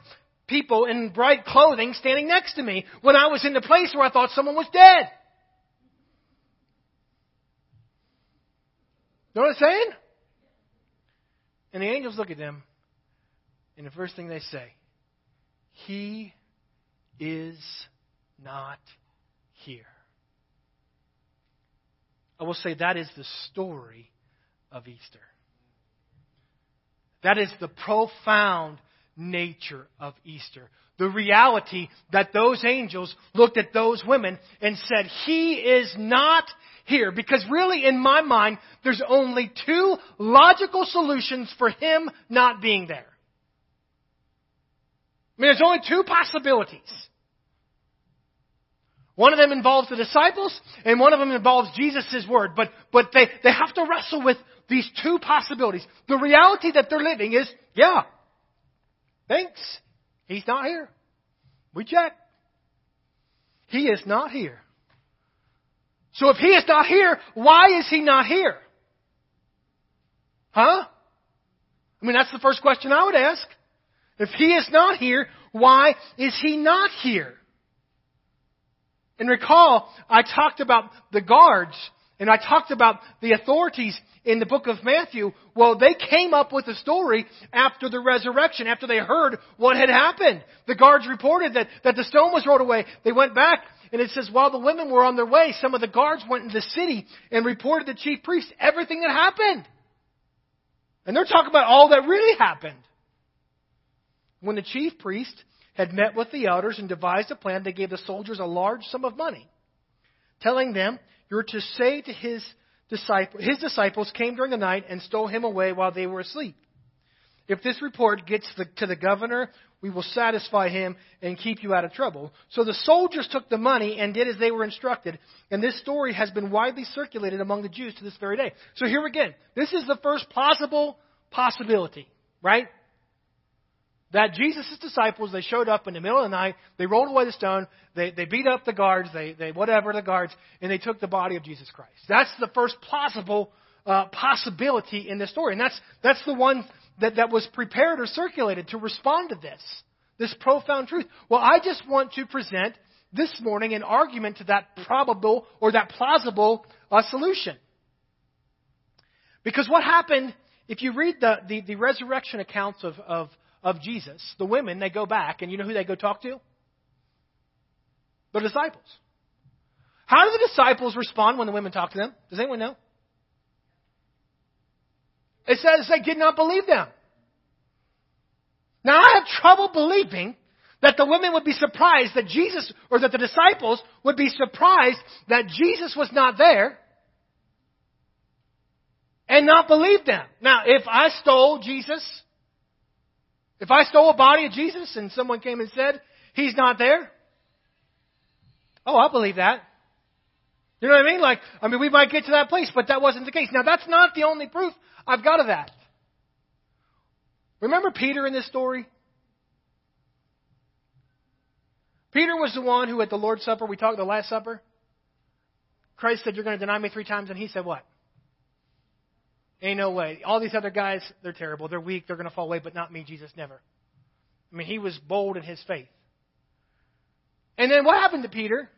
people 0.48 0.86
in 0.86 1.10
bright 1.10 1.46
clothing 1.46 1.94
standing 1.94 2.28
next 2.28 2.56
to 2.56 2.64
me 2.64 2.86
when 3.02 3.16
I 3.16 3.28
was 3.28 3.46
in 3.46 3.54
the 3.54 3.62
place 3.62 3.94
where 3.94 4.06
I 4.06 4.12
thought 4.12 4.32
someone 4.32 4.56
was 4.56 4.68
dead. 4.74 5.12
You 9.34 9.42
know 9.42 9.48
what 9.48 9.56
I'm 9.56 9.70
saying? 9.70 9.92
And 11.74 11.84
the 11.84 11.88
angels 11.88 12.18
look 12.18 12.32
at 12.32 12.38
them 12.38 12.64
and 13.78 13.86
the 13.86 13.92
first 13.92 14.16
thing 14.16 14.28
they 14.28 14.40
say, 14.40 14.74
He 15.86 16.34
is 17.20 17.58
not 18.44 18.80
here. 19.64 19.82
I 22.40 22.44
will 22.44 22.56
say 22.56 22.74
that 22.76 22.98
is 22.98 23.10
the 23.16 23.26
story 23.52 24.12
of 24.72 24.88
Easter. 24.88 25.20
That 27.24 27.38
is 27.38 27.52
the 27.60 27.68
profound 27.68 28.78
nature 29.16 29.88
of 30.00 30.14
Easter. 30.24 30.70
The 31.00 31.10
reality 31.10 31.90
that 32.12 32.34
those 32.34 32.64
angels 32.66 33.16
looked 33.34 33.58
at 33.58 33.74
those 33.74 34.04
women 34.06 34.40
and 34.62 34.78
said, 34.78 35.08
He 35.26 35.54
is 35.56 35.94
not 35.98 36.46
here. 36.86 37.12
Because 37.12 37.46
really, 37.50 37.86
in 37.86 38.00
my 38.00 38.22
mind, 38.22 38.58
there's 38.84 39.04
only 39.08 39.52
two 39.66 39.98
logical 40.18 40.86
solutions 40.86 41.54
for 41.58 41.70
Him 41.70 42.10
not 42.30 42.62
being 42.62 42.88
there. 42.88 43.06
I 45.38 45.42
mean, 45.42 45.52
there's 45.52 45.62
only 45.64 45.82
two 45.88 46.04
possibilities. 46.04 46.80
One 49.16 49.34
of 49.34 49.40
them 49.40 49.52
involves 49.52 49.90
the 49.90 49.96
disciples, 49.96 50.60
and 50.86 51.00
one 51.00 51.14
of 51.14 51.20
them 51.20 51.32
involves 51.32 51.70
Jesus' 51.76 52.26
word. 52.30 52.52
But, 52.56 52.70
but 52.92 53.10
they, 53.14 53.28
they 53.44 53.52
have 53.52 53.74
to 53.74 53.86
wrestle 53.90 54.24
with 54.24 54.38
these 54.70 54.90
two 55.02 55.20
possibilities. 55.20 55.86
The 56.08 56.18
reality 56.18 56.72
that 56.74 56.88
they're 56.90 57.02
living 57.02 57.34
is, 57.34 57.50
yeah, 57.74 58.04
thanks. 59.28 59.60
He's 60.28 60.46
not 60.46 60.66
here. 60.66 60.90
We 61.74 61.84
check. 61.86 62.14
He 63.68 63.88
is 63.88 64.02
not 64.06 64.32
here. 64.32 64.60
So 66.14 66.30
if 66.30 66.38
he 66.38 66.48
is 66.48 66.64
not 66.68 66.86
here, 66.86 67.20
why 67.34 67.80
is 67.80 67.88
he 67.90 68.02
not 68.02 68.26
here? 68.26 68.58
Huh? 70.52 70.86
I 72.02 72.06
mean, 72.06 72.16
that's 72.16 72.32
the 72.32 72.40
first 72.40 72.62
question 72.62 72.92
I 72.92 73.04
would 73.04 73.16
ask. 73.16 73.48
If 74.20 74.30
he 74.30 74.54
is 74.54 74.68
not 74.72 74.98
here, 74.98 75.28
why 75.52 75.96
is 76.18 76.38
he 76.42 76.58
not 76.58 76.90
here? 77.02 77.34
And 79.20 79.30
recall, 79.30 79.92
I 80.10 80.22
talked 80.22 80.60
about 80.60 80.92
the 81.12 81.22
guards 81.22 81.76
and 82.20 82.30
I 82.30 82.38
talked 82.38 82.72
about 82.72 83.00
the 83.22 83.34
authorities 83.34 84.00
in 84.26 84.40
the 84.40 84.46
book 84.46 84.68
of 84.68 84.84
Matthew. 84.84 85.32
Well, 85.56 85.78
they 85.78 85.94
came 85.94 86.34
up 86.34 86.52
with 86.52 86.68
a 86.68 86.76
story 86.76 87.26
after 87.54 87.90
the 87.90 88.00
resurrection, 88.00 88.66
after 88.68 88.88
they 88.88 88.98
heard 88.98 89.38
what 89.58 89.78
had 89.78 89.90
happened. 89.90 90.44
The 90.68 90.76
guards 90.76 91.08
reported 91.08 91.54
that, 91.54 91.68
that 91.84 91.96
the 91.96 92.04
stone 92.04 92.32
was 92.32 92.46
rolled 92.48 92.62
away. 92.62 92.86
They 93.04 93.12
went 93.12 93.36
back, 93.36 93.64
and 93.92 94.02
it 94.02 94.10
says 94.12 94.30
while 94.32 94.52
the 94.52 94.60
women 94.60 94.92
were 94.92 95.04
on 95.04 95.16
their 95.16 95.28
way, 95.28 95.54
some 95.62 95.76
of 95.76 95.82
the 95.82 95.88
guards 95.88 96.24
went 96.28 96.46
into 96.46 96.56
the 96.56 96.62
city 96.62 97.06
and 97.32 97.46
reported 97.46 97.86
to 97.86 97.94
the 97.94 98.00
chief 98.00 98.24
priests 98.24 98.52
everything 98.60 99.02
that 99.02 99.12
happened. 99.12 99.68
And 101.06 101.16
they're 101.16 101.26
talking 101.26 101.50
about 101.50 101.66
all 101.66 101.90
that 101.90 102.08
really 102.08 102.38
happened. 102.38 102.80
When 104.42 104.56
the 104.56 104.62
chief 104.62 104.98
priest 105.00 105.34
had 105.74 105.94
met 105.94 106.16
with 106.16 106.32
the 106.32 106.48
elders 106.48 106.80
and 106.80 106.90
devised 106.90 107.32
a 107.32 107.36
plan, 107.36 107.64
they 107.64 107.72
gave 107.72 107.90
the 107.90 107.98
soldiers 108.00 108.40
a 108.40 108.46
large 108.46 108.84
sum 108.86 109.06
of 109.06 109.18
money, 109.18 109.48
telling 110.42 110.74
them, 110.74 111.00
You're 111.30 111.44
to 111.44 111.62
say 111.62 112.02
to 112.02 112.14
his 112.14 112.44
disciples, 112.90 113.44
his 113.44 113.60
disciples 113.60 114.12
came 114.14 114.36
during 114.36 114.52
the 114.52 114.58
night 114.58 114.86
and 114.90 115.02
stole 115.02 115.28
him 115.28 115.44
away 115.44 115.74
while 115.74 115.92
they 115.92 116.08
were 116.08 116.22
asleep. 116.22 116.56
If 117.48 117.64
this 117.64 117.82
report 117.82 118.26
gets 118.26 118.50
the, 118.58 118.66
to 118.78 118.88
the 118.88 118.96
governor, 118.96 119.50
we 119.82 119.90
will 119.90 120.04
satisfy 120.04 120.70
him 120.70 120.98
and 121.22 121.38
keep 121.38 121.64
you 121.64 121.74
out 121.74 121.86
of 121.86 121.94
trouble. 121.94 122.34
So 122.50 122.64
the 122.64 122.74
soldiers 122.74 123.28
took 123.32 123.48
the 123.48 123.58
money 123.58 124.00
and 124.00 124.14
did 124.14 124.28
as 124.28 124.38
they 124.38 124.52
were 124.52 124.64
instructed, 124.64 125.20
and 125.50 125.64
this 125.64 125.80
story 125.80 126.14
has 126.14 126.30
been 126.32 126.52
widely 126.52 126.84
circulated 126.84 127.40
among 127.40 127.62
the 127.62 127.70
Jews 127.70 127.94
to 127.96 128.04
this 128.04 128.18
very 128.20 128.38
day. 128.38 128.54
So 128.76 128.86
here 128.86 129.06
again, 129.06 129.34
this 129.56 129.72
is 129.72 129.86
the 129.88 130.00
first 130.04 130.30
plausible 130.30 130.98
possibility, 131.32 132.08
right? 132.42 132.68
That 134.14 134.34
Jesus' 134.34 134.78
disciples, 134.80 135.32
they 135.32 135.42
showed 135.42 135.68
up 135.68 135.88
in 135.88 135.94
the 135.94 136.02
middle 136.02 136.20
of 136.20 136.24
the 136.24 136.36
night, 136.36 136.56
they 136.78 136.86
rolled 136.86 137.10
away 137.10 137.26
the 137.26 137.32
stone, 137.32 137.68
they, 137.96 138.12
they 138.12 138.26
beat 138.26 138.48
up 138.48 138.64
the 138.64 138.74
guards, 138.74 139.10
they, 139.14 139.34
they 139.34 139.52
whatever 139.52 139.92
the 139.92 140.02
guards, 140.02 140.34
and 140.62 140.72
they 140.72 140.78
took 140.78 141.00
the 141.00 141.08
body 141.08 141.36
of 141.36 141.44
Jesus 141.44 141.70
Christ. 141.74 141.92
That's 142.08 142.32
the 142.40 142.50
first 142.54 142.78
plausible 142.82 143.52
uh, 143.86 144.06
possibility 144.06 145.10
in 145.10 145.18
this 145.18 145.30
story. 145.32 145.54
And 145.54 145.62
that's, 145.62 145.80
that's 146.04 146.24
the 146.26 146.34
one 146.34 146.66
that, 147.02 147.18
that 147.18 147.32
was 147.32 147.48
prepared 147.54 148.00
or 148.00 148.06
circulated 148.06 148.70
to 148.70 148.78
respond 148.78 149.30
to 149.30 149.36
this, 149.36 149.62
this 150.18 150.34
profound 150.40 150.88
truth. 150.88 151.06
Well, 151.30 151.42
I 151.42 151.60
just 151.64 151.84
want 151.88 152.14
to 152.14 152.26
present 152.26 152.76
this 153.14 153.40
morning 153.42 153.74
an 153.74 153.84
argument 153.84 154.38
to 154.38 154.44
that 154.46 154.70
probable 154.86 155.46
or 155.60 155.72
that 155.72 155.90
plausible 155.90 156.66
uh, 156.92 157.02
solution. 157.10 157.58
Because 159.44 159.70
what 159.70 159.84
happened, 159.84 160.34
if 160.68 160.82
you 160.82 160.94
read 160.94 161.16
the, 161.22 161.38
the, 161.48 161.62
the 161.62 161.76
resurrection 161.76 162.40
accounts 162.40 162.84
of, 162.84 162.96
of 163.00 163.30
of 163.64 163.82
Jesus, 163.82 164.22
the 164.38 164.46
women, 164.46 164.80
they 164.80 164.90
go 164.90 165.06
back, 165.06 165.42
and 165.42 165.52
you 165.52 165.58
know 165.58 165.66
who 165.66 165.74
they 165.74 165.84
go 165.84 165.96
talk 165.96 166.22
to? 166.22 166.40
The 168.34 168.40
disciples. 168.40 168.86
How 170.06 170.26
do 170.26 170.32
the 170.32 170.48
disciples 170.48 170.96
respond 170.96 171.38
when 171.38 171.48
the 171.48 171.54
women 171.54 171.72
talk 171.72 171.92
to 171.92 171.98
them? 171.98 172.14
Does 172.30 172.40
anyone 172.40 172.60
know? 172.60 172.76
It 175.48 175.60
says 175.60 175.88
they 175.90 176.02
did 176.02 176.18
not 176.18 176.36
believe 176.36 176.68
them. 176.68 176.88
Now, 178.84 179.00
I 179.00 179.16
have 179.16 179.28
trouble 179.42 179.70
believing 179.74 180.36
that 180.82 180.96
the 180.98 181.06
women 181.06 181.34
would 181.34 181.44
be 181.44 181.54
surprised 181.54 182.14
that 182.16 182.28
Jesus, 182.28 182.72
or 182.90 183.00
that 183.00 183.12
the 183.12 183.18
disciples 183.18 183.82
would 184.04 184.16
be 184.16 184.30
surprised 184.30 185.00
that 185.28 185.48
Jesus 185.48 185.96
was 185.98 186.10
not 186.14 186.38
there 186.38 186.78
and 189.28 189.46
not 189.46 189.68
believe 189.68 190.06
them. 190.06 190.26
Now, 190.42 190.62
if 190.66 190.84
I 190.88 191.10
stole 191.22 191.60
Jesus 191.60 192.06
if 193.60 193.72
I 193.72 193.84
stole 193.84 194.10
a 194.10 194.16
body 194.16 194.46
of 194.46 194.52
Jesus 194.52 194.96
and 194.96 195.12
someone 195.12 195.40
came 195.40 195.60
and 195.60 195.70
said, 195.74 196.02
He's 196.34 196.56
not 196.56 196.78
there, 196.78 197.12
oh, 198.86 198.96
I'll 198.96 199.12
believe 199.12 199.38
that. 199.38 199.62
You 200.80 200.88
know 200.88 200.94
what 200.94 201.06
I 201.06 201.10
mean? 201.10 201.22
Like, 201.22 201.40
I 201.62 201.68
mean, 201.68 201.80
we 201.80 201.90
might 201.90 202.12
get 202.12 202.26
to 202.26 202.32
that 202.32 202.50
place, 202.50 202.72
but 202.74 202.90
that 202.90 203.02
wasn't 203.02 203.26
the 203.26 203.32
case. 203.32 203.50
Now, 203.52 203.64
that's 203.64 203.88
not 203.88 204.14
the 204.14 204.24
only 204.24 204.48
proof 204.48 204.74
I've 205.08 205.24
got 205.24 205.40
of 205.40 205.48
that. 205.48 205.72
Remember 207.60 207.90
Peter 207.90 208.28
in 208.28 208.34
this 208.34 208.46
story? 208.46 208.86
Peter 212.14 212.36
was 212.36 212.54
the 212.54 212.62
one 212.62 212.88
who 212.90 213.02
at 213.02 213.10
the 213.10 213.16
Lord's 213.16 213.44
Supper, 213.44 213.66
we 213.66 213.76
talked 213.76 213.98
the 213.98 214.04
Last 214.04 214.30
Supper, 214.30 214.62
Christ 215.98 216.24
said, 216.24 216.36
You're 216.36 216.44
going 216.44 216.58
to 216.58 216.66
deny 216.66 216.78
me 216.78 216.90
three 216.90 217.04
times, 217.04 217.30
and 217.30 217.38
he 217.40 217.48
said, 217.48 217.66
What? 217.66 217.84
Ain't 219.62 219.78
no 219.78 219.92
way. 219.92 220.22
All 220.24 220.40
these 220.40 220.54
other 220.54 220.70
guys, 220.70 221.02
they're 221.24 221.34
terrible. 221.34 221.68
They're 221.68 221.82
weak. 221.82 222.06
They're 222.08 222.16
going 222.16 222.30
to 222.30 222.36
fall 222.36 222.46
away, 222.46 222.60
but 222.60 222.76
not 222.76 222.92
me, 222.92 223.04
Jesus, 223.08 223.32
never. 223.36 223.60
I 224.52 224.56
mean, 224.56 224.68
he 224.68 224.78
was 224.78 224.98
bold 225.08 225.36
in 225.36 225.44
his 225.44 225.62
faith. 225.68 225.88
And 227.58 227.72
then 227.72 227.84
what 227.84 227.96
happened 227.96 228.24
to 228.24 228.30
Peter? 228.30 228.70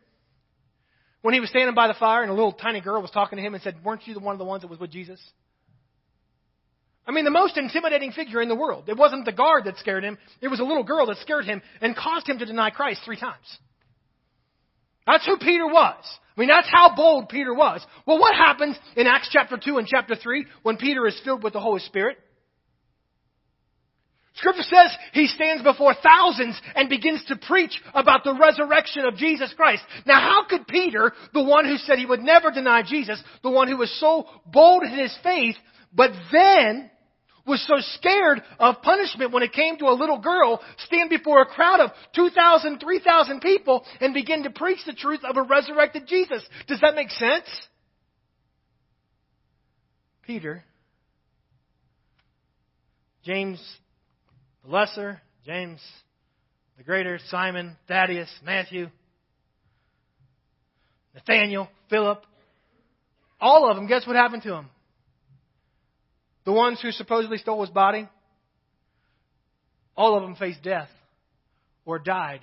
When 1.22 1.34
he 1.34 1.40
was 1.40 1.50
standing 1.50 1.74
by 1.74 1.86
the 1.86 1.94
fire 1.94 2.22
and 2.22 2.30
a 2.30 2.34
little 2.34 2.52
tiny 2.52 2.80
girl 2.80 3.02
was 3.02 3.10
talking 3.10 3.36
to 3.36 3.42
him 3.42 3.52
and 3.52 3.62
said, 3.62 3.84
Weren't 3.84 4.06
you 4.06 4.14
the 4.14 4.20
one 4.20 4.34
of 4.34 4.38
the 4.38 4.44
ones 4.46 4.62
that 4.62 4.68
was 4.68 4.78
with 4.78 4.90
Jesus? 4.90 5.20
I 7.06 7.12
mean, 7.12 7.24
the 7.24 7.30
most 7.30 7.58
intimidating 7.58 8.12
figure 8.12 8.40
in 8.40 8.48
the 8.48 8.54
world. 8.54 8.88
It 8.88 8.96
wasn't 8.96 9.24
the 9.24 9.32
guard 9.32 9.64
that 9.64 9.76
scared 9.78 10.04
him, 10.04 10.16
it 10.40 10.48
was 10.48 10.60
a 10.60 10.64
little 10.64 10.84
girl 10.84 11.06
that 11.06 11.18
scared 11.18 11.44
him 11.44 11.60
and 11.82 11.94
caused 11.94 12.26
him 12.26 12.38
to 12.38 12.46
deny 12.46 12.70
Christ 12.70 13.02
three 13.04 13.18
times. 13.18 13.58
That's 15.10 15.26
who 15.26 15.38
Peter 15.38 15.66
was. 15.66 16.04
I 16.36 16.40
mean, 16.40 16.48
that's 16.48 16.70
how 16.70 16.94
bold 16.94 17.28
Peter 17.28 17.52
was. 17.52 17.84
Well, 18.06 18.20
what 18.20 18.34
happens 18.34 18.78
in 18.96 19.06
Acts 19.06 19.28
chapter 19.30 19.58
2 19.62 19.78
and 19.78 19.86
chapter 19.86 20.14
3 20.14 20.46
when 20.62 20.76
Peter 20.76 21.06
is 21.06 21.20
filled 21.24 21.42
with 21.42 21.52
the 21.52 21.60
Holy 21.60 21.80
Spirit? 21.80 22.16
Scripture 24.34 24.62
says 24.62 24.96
he 25.12 25.26
stands 25.26 25.62
before 25.64 25.94
thousands 25.94 26.58
and 26.76 26.88
begins 26.88 27.24
to 27.26 27.36
preach 27.36 27.82
about 27.92 28.22
the 28.22 28.38
resurrection 28.40 29.04
of 29.04 29.16
Jesus 29.16 29.52
Christ. 29.56 29.82
Now, 30.06 30.20
how 30.20 30.46
could 30.48 30.68
Peter, 30.68 31.12
the 31.34 31.42
one 31.42 31.66
who 31.66 31.76
said 31.76 31.98
he 31.98 32.06
would 32.06 32.22
never 32.22 32.52
deny 32.52 32.82
Jesus, 32.82 33.22
the 33.42 33.50
one 33.50 33.68
who 33.68 33.76
was 33.76 33.92
so 33.98 34.26
bold 34.46 34.84
in 34.84 34.96
his 34.96 35.14
faith, 35.24 35.56
but 35.92 36.12
then 36.32 36.90
was 37.50 37.62
so 37.66 37.74
scared 37.98 38.42
of 38.58 38.80
punishment 38.80 39.32
when 39.32 39.42
it 39.42 39.52
came 39.52 39.76
to 39.78 39.86
a 39.86 39.92
little 39.92 40.18
girl 40.18 40.62
stand 40.86 41.10
before 41.10 41.42
a 41.42 41.46
crowd 41.46 41.80
of 41.80 41.90
2,000, 42.14 42.78
3,000 42.78 43.40
people 43.40 43.84
and 44.00 44.14
begin 44.14 44.44
to 44.44 44.50
preach 44.50 44.78
the 44.86 44.94
truth 44.94 45.20
of 45.24 45.36
a 45.36 45.42
resurrected 45.42 46.06
Jesus. 46.06 46.42
Does 46.66 46.80
that 46.80 46.94
make 46.94 47.10
sense? 47.10 47.46
Peter, 50.22 50.64
James 53.24 53.60
the 54.64 54.70
lesser, 54.70 55.20
James 55.44 55.80
the 56.78 56.84
greater, 56.84 57.18
Simon, 57.28 57.76
Thaddeus, 57.88 58.30
Matthew, 58.44 58.88
Nathaniel, 61.14 61.68
Philip, 61.90 62.24
all 63.40 63.68
of 63.68 63.76
them, 63.76 63.86
guess 63.86 64.06
what 64.06 64.16
happened 64.16 64.42
to 64.44 64.50
them? 64.50 64.70
The 66.50 66.56
ones 66.56 66.80
who 66.80 66.90
supposedly 66.90 67.38
stole 67.38 67.60
his 67.60 67.70
body, 67.70 68.08
all 69.96 70.16
of 70.16 70.24
them 70.24 70.34
faced 70.34 70.64
death 70.64 70.88
or 71.84 72.00
died 72.00 72.40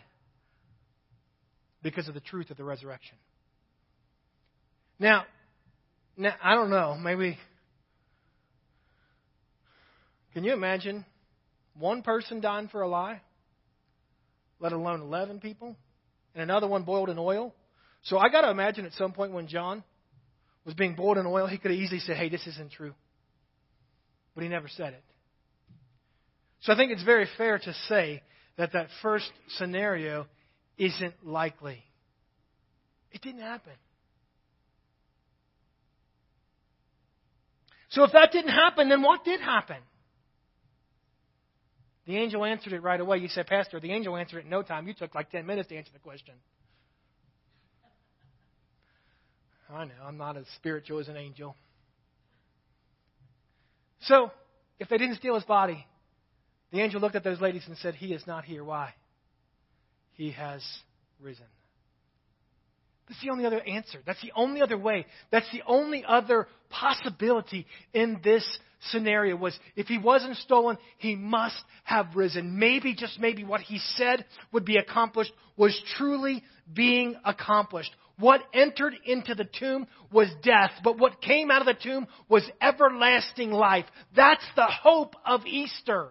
because 1.84 2.08
of 2.08 2.14
the 2.14 2.22
truth 2.22 2.50
of 2.50 2.56
the 2.56 2.64
resurrection. 2.64 3.18
Now, 4.98 5.26
now 6.16 6.34
I 6.42 6.56
don't 6.56 6.70
know, 6.70 6.96
maybe 6.96 7.38
can 10.34 10.46
you 10.46 10.54
imagine 10.54 11.04
one 11.78 12.02
person 12.02 12.40
dying 12.40 12.70
for 12.70 12.84
a 12.84 12.88
lie, 12.88 13.20
let 14.62 14.72
alone 14.72 15.02
11 15.02 15.42
people, 15.42 15.76
and 16.34 16.42
another 16.42 16.68
one 16.68 16.84
boiled 16.84 17.10
in 17.10 17.20
oil? 17.20 17.54
So 18.04 18.18
I 18.18 18.30
got 18.30 18.44
to 18.44 18.52
imagine 18.52 18.86
at 18.86 18.94
some 18.94 19.12
point 19.12 19.34
when 19.34 19.50
John 19.50 19.84
was 20.64 20.76
being 20.76 20.96
boiled 20.96 21.18
in 21.18 21.26
oil, 21.26 21.46
he 21.46 21.58
could 21.58 21.72
have 21.72 21.80
easily 21.82 22.00
said, 22.00 22.16
"Hey, 22.16 22.30
this 22.30 22.48
isn't 22.48 22.72
true." 22.72 22.94
But 24.38 24.44
he 24.44 24.50
never 24.50 24.68
said 24.68 24.94
it. 24.94 25.04
So 26.60 26.72
I 26.72 26.76
think 26.76 26.92
it's 26.92 27.02
very 27.02 27.28
fair 27.40 27.58
to 27.58 27.74
say 27.88 28.22
that 28.56 28.74
that 28.74 28.90
first 29.02 29.32
scenario 29.58 30.28
isn't 30.78 31.26
likely. 31.26 31.84
It 33.12 33.24
didn't 33.24 33.42
happen. 33.42 33.74
So 37.90 38.04
if 38.04 38.12
that 38.12 38.32
didn't 38.32 38.52
happen, 38.52 38.90
then 38.90 39.02
what 39.02 39.26
did 39.26 39.42
happen? 39.42 39.78
The 42.06 42.18
angel 42.18 42.46
answered 42.46 42.74
it 42.74 42.84
right 42.84 43.02
away. 43.02 43.18
You 43.18 43.30
said, 43.30 43.48
Pastor, 43.48 43.80
the 43.80 43.92
angel 43.92 44.16
answered 44.16 44.42
it 44.42 44.44
in 44.44 44.52
no 44.52 44.62
time. 44.62 44.88
You 44.88 44.94
took 44.94 45.16
like 45.16 45.32
10 45.32 45.48
minutes 45.48 45.70
to 45.70 45.78
answer 45.78 45.92
the 45.92 46.00
question. 46.00 46.36
I 49.68 49.86
know, 49.86 49.94
I'm 50.06 50.18
not 50.18 50.38
as 50.38 50.46
spiritual 50.58 51.00
as 51.00 51.08
an 51.08 51.18
angel. 51.18 51.56
So, 54.02 54.32
if 54.80 54.90
they 54.90 54.98
didn't 54.98 55.16
steal 55.16 55.36
his 55.36 55.44
body, 55.44 55.86
the 56.72 56.82
angel 56.82 57.02
looked 57.02 57.16
at 57.16 57.24
those 57.24 57.42
ladies 57.42 57.64
and 57.68 57.78
said, 57.78 57.96
He 57.96 58.14
is 58.14 58.26
not 58.28 58.46
here. 58.46 58.64
Why? 58.64 58.94
He 60.14 60.32
has 60.32 60.64
risen. 61.22 61.46
That's 63.08 63.22
the 63.22 63.30
only 63.30 63.46
other 63.46 63.62
answer. 63.62 64.00
That's 64.06 64.22
the 64.22 64.34
only 64.36 64.62
other 64.62 64.78
way. 64.78 65.06
That's 65.32 65.50
the 65.52 65.64
only 65.66 66.04
other 66.06 66.48
possibility 66.70 67.66
in 67.94 68.20
this 68.24 68.46
scenario 68.90 69.36
was 69.36 69.58
if 69.76 69.88
he 69.88 69.98
wasn't 69.98 70.36
stolen, 70.38 70.78
he 70.98 71.16
must 71.16 71.58
have 71.84 72.16
risen. 72.16 72.60
Maybe, 72.60 72.94
just 72.94 73.20
maybe, 73.20 73.44
what 73.44 73.62
he 73.62 73.80
said 73.96 74.26
would 74.52 74.66
be 74.66 74.78
accomplished 74.78 75.32
was 75.56 75.80
truly 75.96 76.44
being 76.72 77.16
accomplished. 77.24 77.92
What 78.20 78.42
entered 78.54 78.96
into 79.06 79.36
the 79.36 79.46
tomb 79.46 79.88
was 80.12 80.30
death, 80.42 80.72
but 80.84 80.98
what 80.98 81.22
came 81.22 81.52
out 81.52 81.62
of 81.62 81.68
the 81.68 81.82
tomb 81.82 82.08
was 82.28 82.50
everlasting 82.60 83.52
life. 83.52 83.86
That's 84.16 84.46
the 84.56 84.66
hope 84.66 85.16
of 85.26 85.46
Easter. 85.46 86.10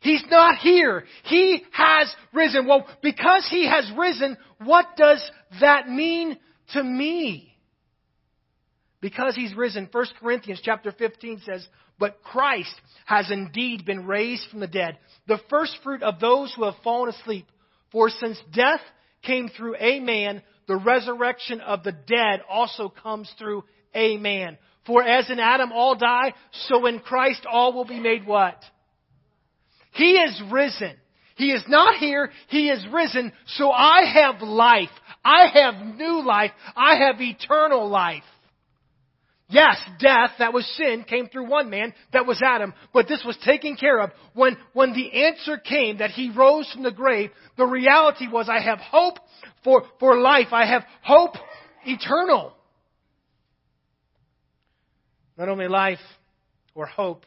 He's 0.00 0.24
not 0.30 0.58
here. 0.58 1.04
He 1.24 1.64
has 1.72 2.14
risen. 2.34 2.66
Well, 2.66 2.86
because 3.02 3.48
he 3.50 3.66
has 3.66 3.90
risen, 3.96 4.36
what 4.62 4.86
does 4.96 5.22
that 5.60 5.88
mean 5.88 6.38
to 6.74 6.84
me? 6.84 7.56
Because 9.00 9.34
he's 9.34 9.54
risen, 9.54 9.88
1 9.90 10.06
Corinthians 10.20 10.60
chapter 10.62 10.92
15 10.92 11.42
says, 11.46 11.66
But 11.98 12.22
Christ 12.22 12.74
has 13.06 13.30
indeed 13.30 13.84
been 13.86 14.06
raised 14.06 14.50
from 14.50 14.60
the 14.60 14.66
dead, 14.66 14.98
the 15.26 15.40
first 15.48 15.76
fruit 15.82 16.02
of 16.02 16.20
those 16.20 16.52
who 16.54 16.64
have 16.64 16.74
fallen 16.84 17.10
asleep. 17.10 17.46
For 17.90 18.10
since 18.10 18.38
death 18.52 18.80
came 19.22 19.48
through 19.48 19.76
a 19.76 20.00
man, 20.00 20.42
the 20.66 20.76
resurrection 20.76 21.60
of 21.60 21.82
the 21.82 21.92
dead 21.92 22.40
also 22.48 22.88
comes 22.88 23.32
through 23.38 23.64
a 23.94 24.16
man. 24.16 24.58
For 24.86 25.02
as 25.02 25.28
in 25.30 25.40
Adam 25.40 25.72
all 25.72 25.96
die, 25.96 26.32
so 26.68 26.86
in 26.86 27.00
Christ 27.00 27.44
all 27.50 27.72
will 27.72 27.84
be 27.84 28.00
made 28.00 28.26
what? 28.26 28.62
He 29.92 30.12
is 30.12 30.40
risen. 30.50 30.94
He 31.36 31.50
is 31.50 31.64
not 31.68 31.96
here. 31.96 32.30
He 32.48 32.68
is 32.68 32.84
risen. 32.92 33.32
So 33.46 33.70
I 33.70 34.04
have 34.04 34.42
life. 34.42 34.90
I 35.24 35.46
have 35.52 35.96
new 35.96 36.24
life. 36.24 36.52
I 36.74 36.96
have 36.96 37.20
eternal 37.20 37.88
life. 37.88 38.22
Yes, 39.48 39.76
death, 40.00 40.30
that 40.40 40.52
was 40.52 40.66
sin, 40.76 41.04
came 41.08 41.28
through 41.28 41.48
one 41.48 41.70
man, 41.70 41.94
that 42.12 42.26
was 42.26 42.42
Adam, 42.44 42.74
but 42.92 43.06
this 43.06 43.22
was 43.24 43.36
taken 43.44 43.76
care 43.76 44.00
of. 44.00 44.10
When, 44.34 44.56
when 44.72 44.92
the 44.92 45.24
answer 45.24 45.56
came 45.56 45.98
that 45.98 46.10
he 46.10 46.30
rose 46.30 46.68
from 46.72 46.82
the 46.82 46.90
grave, 46.90 47.30
the 47.56 47.64
reality 47.64 48.26
was 48.26 48.48
I 48.48 48.60
have 48.60 48.78
hope 48.78 49.18
for, 49.62 49.84
for 50.00 50.18
life. 50.18 50.48
I 50.50 50.66
have 50.66 50.82
hope 51.02 51.34
eternal. 51.84 52.54
Not 55.38 55.48
only 55.48 55.68
life 55.68 56.00
or 56.74 56.86
hope. 56.86 57.24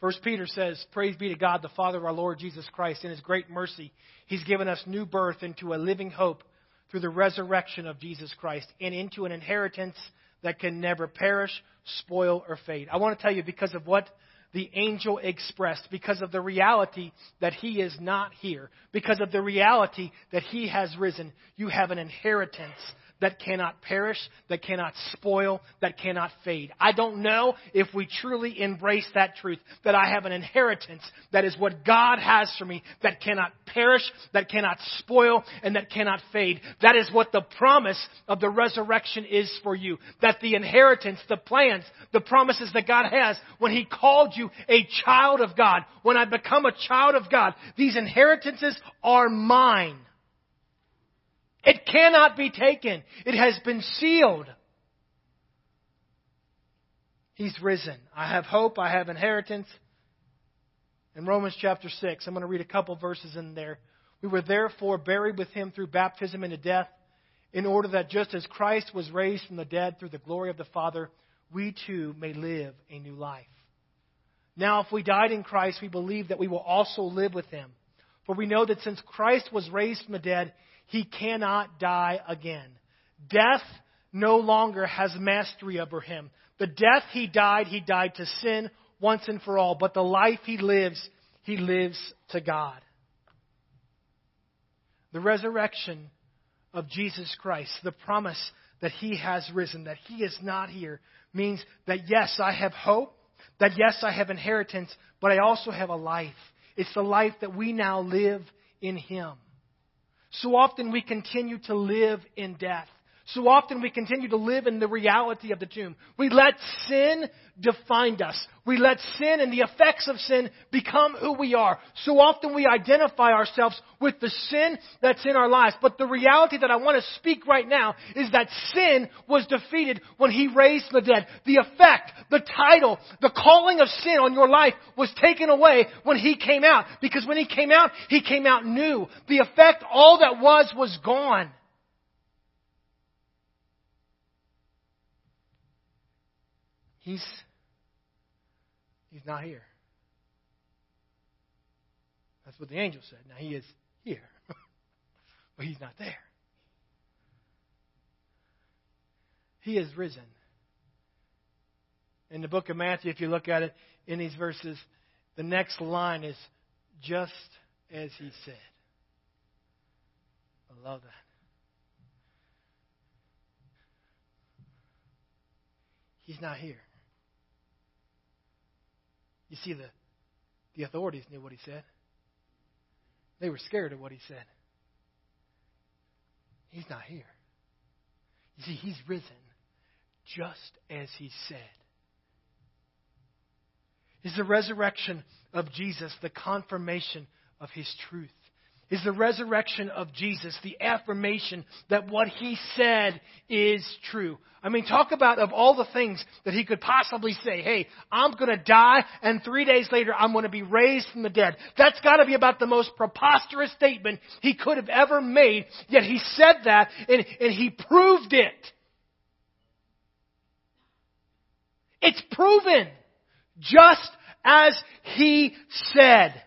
First 0.00 0.22
Peter 0.22 0.46
says, 0.46 0.84
Praise 0.92 1.16
be 1.16 1.30
to 1.30 1.34
God, 1.34 1.62
the 1.62 1.68
Father 1.70 1.98
of 1.98 2.04
our 2.04 2.12
Lord 2.12 2.38
Jesus 2.38 2.66
Christ. 2.72 3.04
In 3.04 3.10
his 3.10 3.20
great 3.20 3.50
mercy, 3.50 3.92
he's 4.26 4.44
given 4.44 4.68
us 4.68 4.80
new 4.86 5.04
birth 5.04 5.42
into 5.42 5.74
a 5.74 5.76
living 5.76 6.10
hope 6.10 6.44
through 6.90 7.00
the 7.00 7.08
resurrection 7.08 7.88
of 7.88 7.98
Jesus 7.98 8.32
Christ 8.38 8.68
and 8.80 8.94
into 8.94 9.24
an 9.24 9.32
inheritance 9.32 9.96
that 10.44 10.60
can 10.60 10.80
never 10.80 11.08
perish, 11.08 11.50
spoil, 11.98 12.44
or 12.48 12.56
fade. 12.64 12.88
I 12.92 12.98
want 12.98 13.18
to 13.18 13.22
tell 13.22 13.34
you 13.34 13.42
because 13.42 13.74
of 13.74 13.86
what 13.86 14.08
the 14.52 14.70
angel 14.74 15.18
expressed, 15.18 15.88
because 15.90 16.22
of 16.22 16.30
the 16.30 16.40
reality 16.40 17.10
that 17.40 17.54
he 17.54 17.80
is 17.80 17.96
not 18.00 18.30
here, 18.40 18.70
because 18.92 19.20
of 19.20 19.32
the 19.32 19.42
reality 19.42 20.12
that 20.30 20.44
he 20.44 20.68
has 20.68 20.96
risen, 20.96 21.32
you 21.56 21.68
have 21.68 21.90
an 21.90 21.98
inheritance 21.98 22.78
that 23.24 23.38
cannot 23.38 23.80
perish, 23.80 24.18
that 24.50 24.62
cannot 24.62 24.92
spoil, 25.12 25.62
that 25.80 25.96
cannot 25.96 26.30
fade. 26.44 26.70
I 26.78 26.92
don't 26.92 27.22
know 27.22 27.54
if 27.72 27.88
we 27.94 28.06
truly 28.20 28.60
embrace 28.60 29.08
that 29.14 29.36
truth, 29.36 29.60
that 29.82 29.94
I 29.94 30.10
have 30.10 30.26
an 30.26 30.32
inheritance 30.32 31.00
that 31.32 31.46
is 31.46 31.56
what 31.58 31.86
God 31.86 32.18
has 32.18 32.54
for 32.58 32.66
me, 32.66 32.82
that 33.02 33.22
cannot 33.22 33.52
perish, 33.64 34.02
that 34.34 34.50
cannot 34.50 34.76
spoil, 34.98 35.42
and 35.62 35.74
that 35.74 35.90
cannot 35.90 36.20
fade. 36.34 36.60
That 36.82 36.96
is 36.96 37.10
what 37.14 37.32
the 37.32 37.40
promise 37.56 37.98
of 38.28 38.40
the 38.40 38.50
resurrection 38.50 39.24
is 39.24 39.50
for 39.62 39.74
you. 39.74 39.96
That 40.20 40.40
the 40.42 40.54
inheritance, 40.54 41.18
the 41.26 41.38
plans, 41.38 41.84
the 42.12 42.20
promises 42.20 42.70
that 42.74 42.86
God 42.86 43.06
has 43.10 43.38
when 43.58 43.72
He 43.72 43.86
called 43.86 44.34
you 44.36 44.50
a 44.68 44.86
child 45.02 45.40
of 45.40 45.56
God, 45.56 45.80
when 46.02 46.18
I 46.18 46.26
become 46.26 46.66
a 46.66 46.76
child 46.88 47.14
of 47.14 47.30
God, 47.30 47.54
these 47.78 47.96
inheritances 47.96 48.78
are 49.02 49.30
mine. 49.30 49.96
It 51.64 51.86
cannot 51.86 52.36
be 52.36 52.50
taken. 52.50 53.02
It 53.24 53.36
has 53.36 53.58
been 53.64 53.80
sealed. 53.80 54.46
He's 57.34 57.56
risen. 57.62 57.96
I 58.14 58.28
have 58.28 58.44
hope. 58.44 58.78
I 58.78 58.90
have 58.90 59.08
inheritance. 59.08 59.66
In 61.16 61.26
Romans 61.26 61.56
chapter 61.60 61.88
6, 61.88 62.26
I'm 62.26 62.34
going 62.34 62.42
to 62.42 62.48
read 62.48 62.60
a 62.60 62.64
couple 62.64 62.96
verses 62.96 63.36
in 63.36 63.54
there. 63.54 63.78
We 64.20 64.28
were 64.28 64.42
therefore 64.42 64.98
buried 64.98 65.38
with 65.38 65.48
him 65.48 65.70
through 65.70 65.88
baptism 65.88 66.44
into 66.44 66.56
death, 66.56 66.88
in 67.52 67.66
order 67.66 67.88
that 67.88 68.10
just 68.10 68.34
as 68.34 68.44
Christ 68.46 68.92
was 68.94 69.10
raised 69.10 69.46
from 69.46 69.56
the 69.56 69.64
dead 69.64 69.98
through 69.98 70.08
the 70.08 70.18
glory 70.18 70.50
of 70.50 70.56
the 70.56 70.64
Father, 70.64 71.10
we 71.52 71.74
too 71.86 72.14
may 72.18 72.32
live 72.32 72.74
a 72.90 72.98
new 72.98 73.14
life. 73.14 73.46
Now, 74.56 74.80
if 74.80 74.90
we 74.90 75.02
died 75.02 75.30
in 75.30 75.44
Christ, 75.44 75.78
we 75.80 75.88
believe 75.88 76.28
that 76.28 76.38
we 76.38 76.48
will 76.48 76.58
also 76.58 77.02
live 77.02 77.32
with 77.32 77.46
him. 77.46 77.70
For 78.26 78.34
we 78.34 78.46
know 78.46 78.64
that 78.64 78.80
since 78.80 79.00
Christ 79.06 79.52
was 79.52 79.68
raised 79.70 80.04
from 80.04 80.12
the 80.12 80.18
dead, 80.18 80.52
he 80.86 81.04
cannot 81.04 81.78
die 81.78 82.20
again. 82.26 82.70
Death 83.28 83.62
no 84.12 84.36
longer 84.36 84.86
has 84.86 85.12
mastery 85.18 85.80
over 85.80 86.00
him. 86.00 86.30
The 86.58 86.66
death 86.66 87.04
he 87.12 87.26
died, 87.26 87.66
he 87.66 87.80
died 87.80 88.14
to 88.16 88.26
sin 88.26 88.70
once 89.00 89.22
and 89.28 89.42
for 89.42 89.58
all. 89.58 89.74
But 89.74 89.94
the 89.94 90.04
life 90.04 90.40
he 90.44 90.56
lives, 90.58 91.08
he 91.42 91.56
lives 91.56 91.98
to 92.30 92.40
God. 92.40 92.80
The 95.12 95.20
resurrection 95.20 96.10
of 96.72 96.88
Jesus 96.88 97.36
Christ, 97.40 97.72
the 97.82 97.92
promise 97.92 98.50
that 98.80 98.92
he 98.92 99.16
has 99.18 99.48
risen, 99.54 99.84
that 99.84 99.98
he 100.06 100.24
is 100.24 100.36
not 100.42 100.70
here, 100.70 101.00
means 101.32 101.64
that 101.86 102.08
yes, 102.08 102.38
I 102.42 102.52
have 102.52 102.72
hope, 102.72 103.16
that 103.60 103.72
yes, 103.76 103.98
I 104.02 104.12
have 104.12 104.30
inheritance, 104.30 104.94
but 105.20 105.32
I 105.32 105.38
also 105.38 105.70
have 105.70 105.90
a 105.90 105.96
life. 105.96 106.34
It's 106.76 106.92
the 106.94 107.02
life 107.02 107.34
that 107.40 107.54
we 107.54 107.72
now 107.72 108.00
live 108.00 108.42
in 108.80 108.96
him. 108.96 109.32
So 110.30 110.56
often 110.56 110.90
we 110.90 111.02
continue 111.02 111.58
to 111.66 111.74
live 111.74 112.20
in 112.36 112.54
death. 112.54 112.88
So 113.28 113.48
often 113.48 113.80
we 113.80 113.88
continue 113.88 114.28
to 114.28 114.36
live 114.36 114.66
in 114.66 114.80
the 114.80 114.86
reality 114.86 115.52
of 115.52 115.58
the 115.58 115.64
tomb. 115.64 115.96
We 116.18 116.28
let 116.28 116.54
sin 116.86 117.24
define 117.58 118.20
us. 118.20 118.46
We 118.66 118.76
let 118.76 118.98
sin 119.18 119.40
and 119.40 119.50
the 119.50 119.60
effects 119.60 120.08
of 120.08 120.18
sin 120.18 120.50
become 120.70 121.14
who 121.14 121.32
we 121.32 121.54
are. 121.54 121.78
So 122.04 122.18
often 122.18 122.54
we 122.54 122.66
identify 122.66 123.32
ourselves 123.32 123.80
with 123.98 124.20
the 124.20 124.28
sin 124.28 124.78
that's 125.00 125.24
in 125.24 125.36
our 125.36 125.48
lives. 125.48 125.74
But 125.80 125.96
the 125.96 126.06
reality 126.06 126.58
that 126.58 126.70
I 126.70 126.76
want 126.76 127.02
to 127.02 127.10
speak 127.18 127.46
right 127.46 127.66
now 127.66 127.94
is 128.14 128.30
that 128.32 128.50
sin 128.74 129.08
was 129.26 129.46
defeated 129.46 130.02
when 130.18 130.30
He 130.30 130.48
raised 130.54 130.92
the 130.92 131.00
dead. 131.00 131.26
The 131.46 131.56
effect, 131.56 132.12
the 132.30 132.40
title, 132.40 132.98
the 133.22 133.32
calling 133.34 133.80
of 133.80 133.88
sin 133.88 134.18
on 134.20 134.34
your 134.34 134.48
life 134.48 134.74
was 134.98 135.10
taken 135.18 135.48
away 135.48 135.86
when 136.02 136.18
He 136.18 136.36
came 136.36 136.62
out. 136.62 136.84
Because 137.00 137.26
when 137.26 137.38
He 137.38 137.46
came 137.46 137.70
out, 137.70 137.90
He 138.10 138.20
came 138.20 138.44
out 138.44 138.66
new. 138.66 139.06
The 139.28 139.38
effect, 139.38 139.82
all 139.90 140.18
that 140.18 140.42
was, 140.42 140.70
was 140.76 140.98
gone. 141.02 141.50
He's, 147.04 147.22
he's 149.10 149.20
not 149.26 149.44
here. 149.44 149.60
That's 152.46 152.58
what 152.58 152.70
the 152.70 152.78
angel 152.78 153.02
said. 153.10 153.18
Now 153.28 153.34
he 153.36 153.54
is 153.54 153.64
here, 154.04 154.22
but 155.56 155.66
he's 155.66 155.80
not 155.80 155.92
there. 155.98 156.16
He 159.60 159.76
is 159.76 159.94
risen. 159.96 160.22
In 162.30 162.40
the 162.40 162.48
book 162.48 162.70
of 162.70 162.76
Matthew, 162.76 163.10
if 163.10 163.20
you 163.20 163.28
look 163.28 163.48
at 163.48 163.62
it 163.62 163.74
in 164.06 164.18
these 164.18 164.34
verses, 164.34 164.78
the 165.36 165.42
next 165.42 165.82
line 165.82 166.24
is 166.24 166.36
just 167.02 167.32
as 167.92 168.10
he 168.18 168.30
said. 168.46 168.54
I 170.70 170.88
love 170.88 171.02
that. 171.02 171.10
He's 176.22 176.40
not 176.40 176.56
here. 176.56 176.76
You 179.48 179.56
see, 179.62 179.74
the, 179.74 179.88
the 180.76 180.84
authorities 180.84 181.24
knew 181.30 181.40
what 181.40 181.52
he 181.52 181.58
said. 181.64 181.82
They 183.40 183.50
were 183.50 183.58
scared 183.58 183.92
of 183.92 184.00
what 184.00 184.12
he 184.12 184.18
said. 184.28 184.44
He's 186.70 186.88
not 186.88 187.02
here. 187.02 187.26
You 188.56 188.64
see, 188.64 188.74
he's 188.74 188.96
risen 189.06 189.26
just 190.36 190.58
as 190.90 191.08
he 191.18 191.30
said. 191.48 191.58
Is 194.22 194.34
the 194.36 194.44
resurrection 194.44 195.22
of 195.52 195.70
Jesus 195.72 196.14
the 196.22 196.30
confirmation 196.30 197.26
of 197.60 197.68
his 197.70 197.92
truth? 198.08 198.30
Is 198.90 199.02
the 199.04 199.12
resurrection 199.12 199.88
of 199.90 200.12
Jesus, 200.12 200.56
the 200.62 200.76
affirmation 200.80 201.64
that 201.90 202.08
what 202.08 202.28
he 202.28 202.56
said 202.76 203.20
is 203.48 203.84
true. 204.10 204.38
I 204.62 204.70
mean, 204.70 204.86
talk 204.86 205.12
about 205.12 205.38
of 205.38 205.52
all 205.52 205.74
the 205.76 205.86
things 205.92 206.24
that 206.44 206.54
he 206.54 206.64
could 206.64 206.80
possibly 206.80 207.32
say, 207.44 207.60
hey, 207.60 207.86
I'm 208.10 208.32
going 208.32 208.50
to 208.50 208.62
die 208.62 209.04
and 209.22 209.42
three 209.44 209.64
days 209.66 209.88
later 209.92 210.14
I'm 210.14 210.32
going 210.32 210.44
to 210.44 210.48
be 210.48 210.62
raised 210.62 211.08
from 211.12 211.22
the 211.22 211.28
dead. 211.28 211.56
That's 211.76 212.00
got 212.00 212.16
to 212.16 212.24
be 212.24 212.34
about 212.34 212.58
the 212.58 212.66
most 212.66 212.92
preposterous 212.96 213.72
statement 213.72 214.20
he 214.40 214.54
could 214.54 214.78
have 214.78 214.88
ever 214.88 215.20
made, 215.20 215.66
yet 215.88 216.02
he 216.02 216.18
said 216.34 216.56
that 216.64 216.88
and, 217.08 217.26
and 217.40 217.52
he 217.52 217.70
proved 217.70 218.32
it. 218.32 218.54
It's 222.00 222.22
proven. 222.32 222.88
Just 223.58 224.10
as 224.44 224.76
he 225.16 225.54
said. 225.94 226.42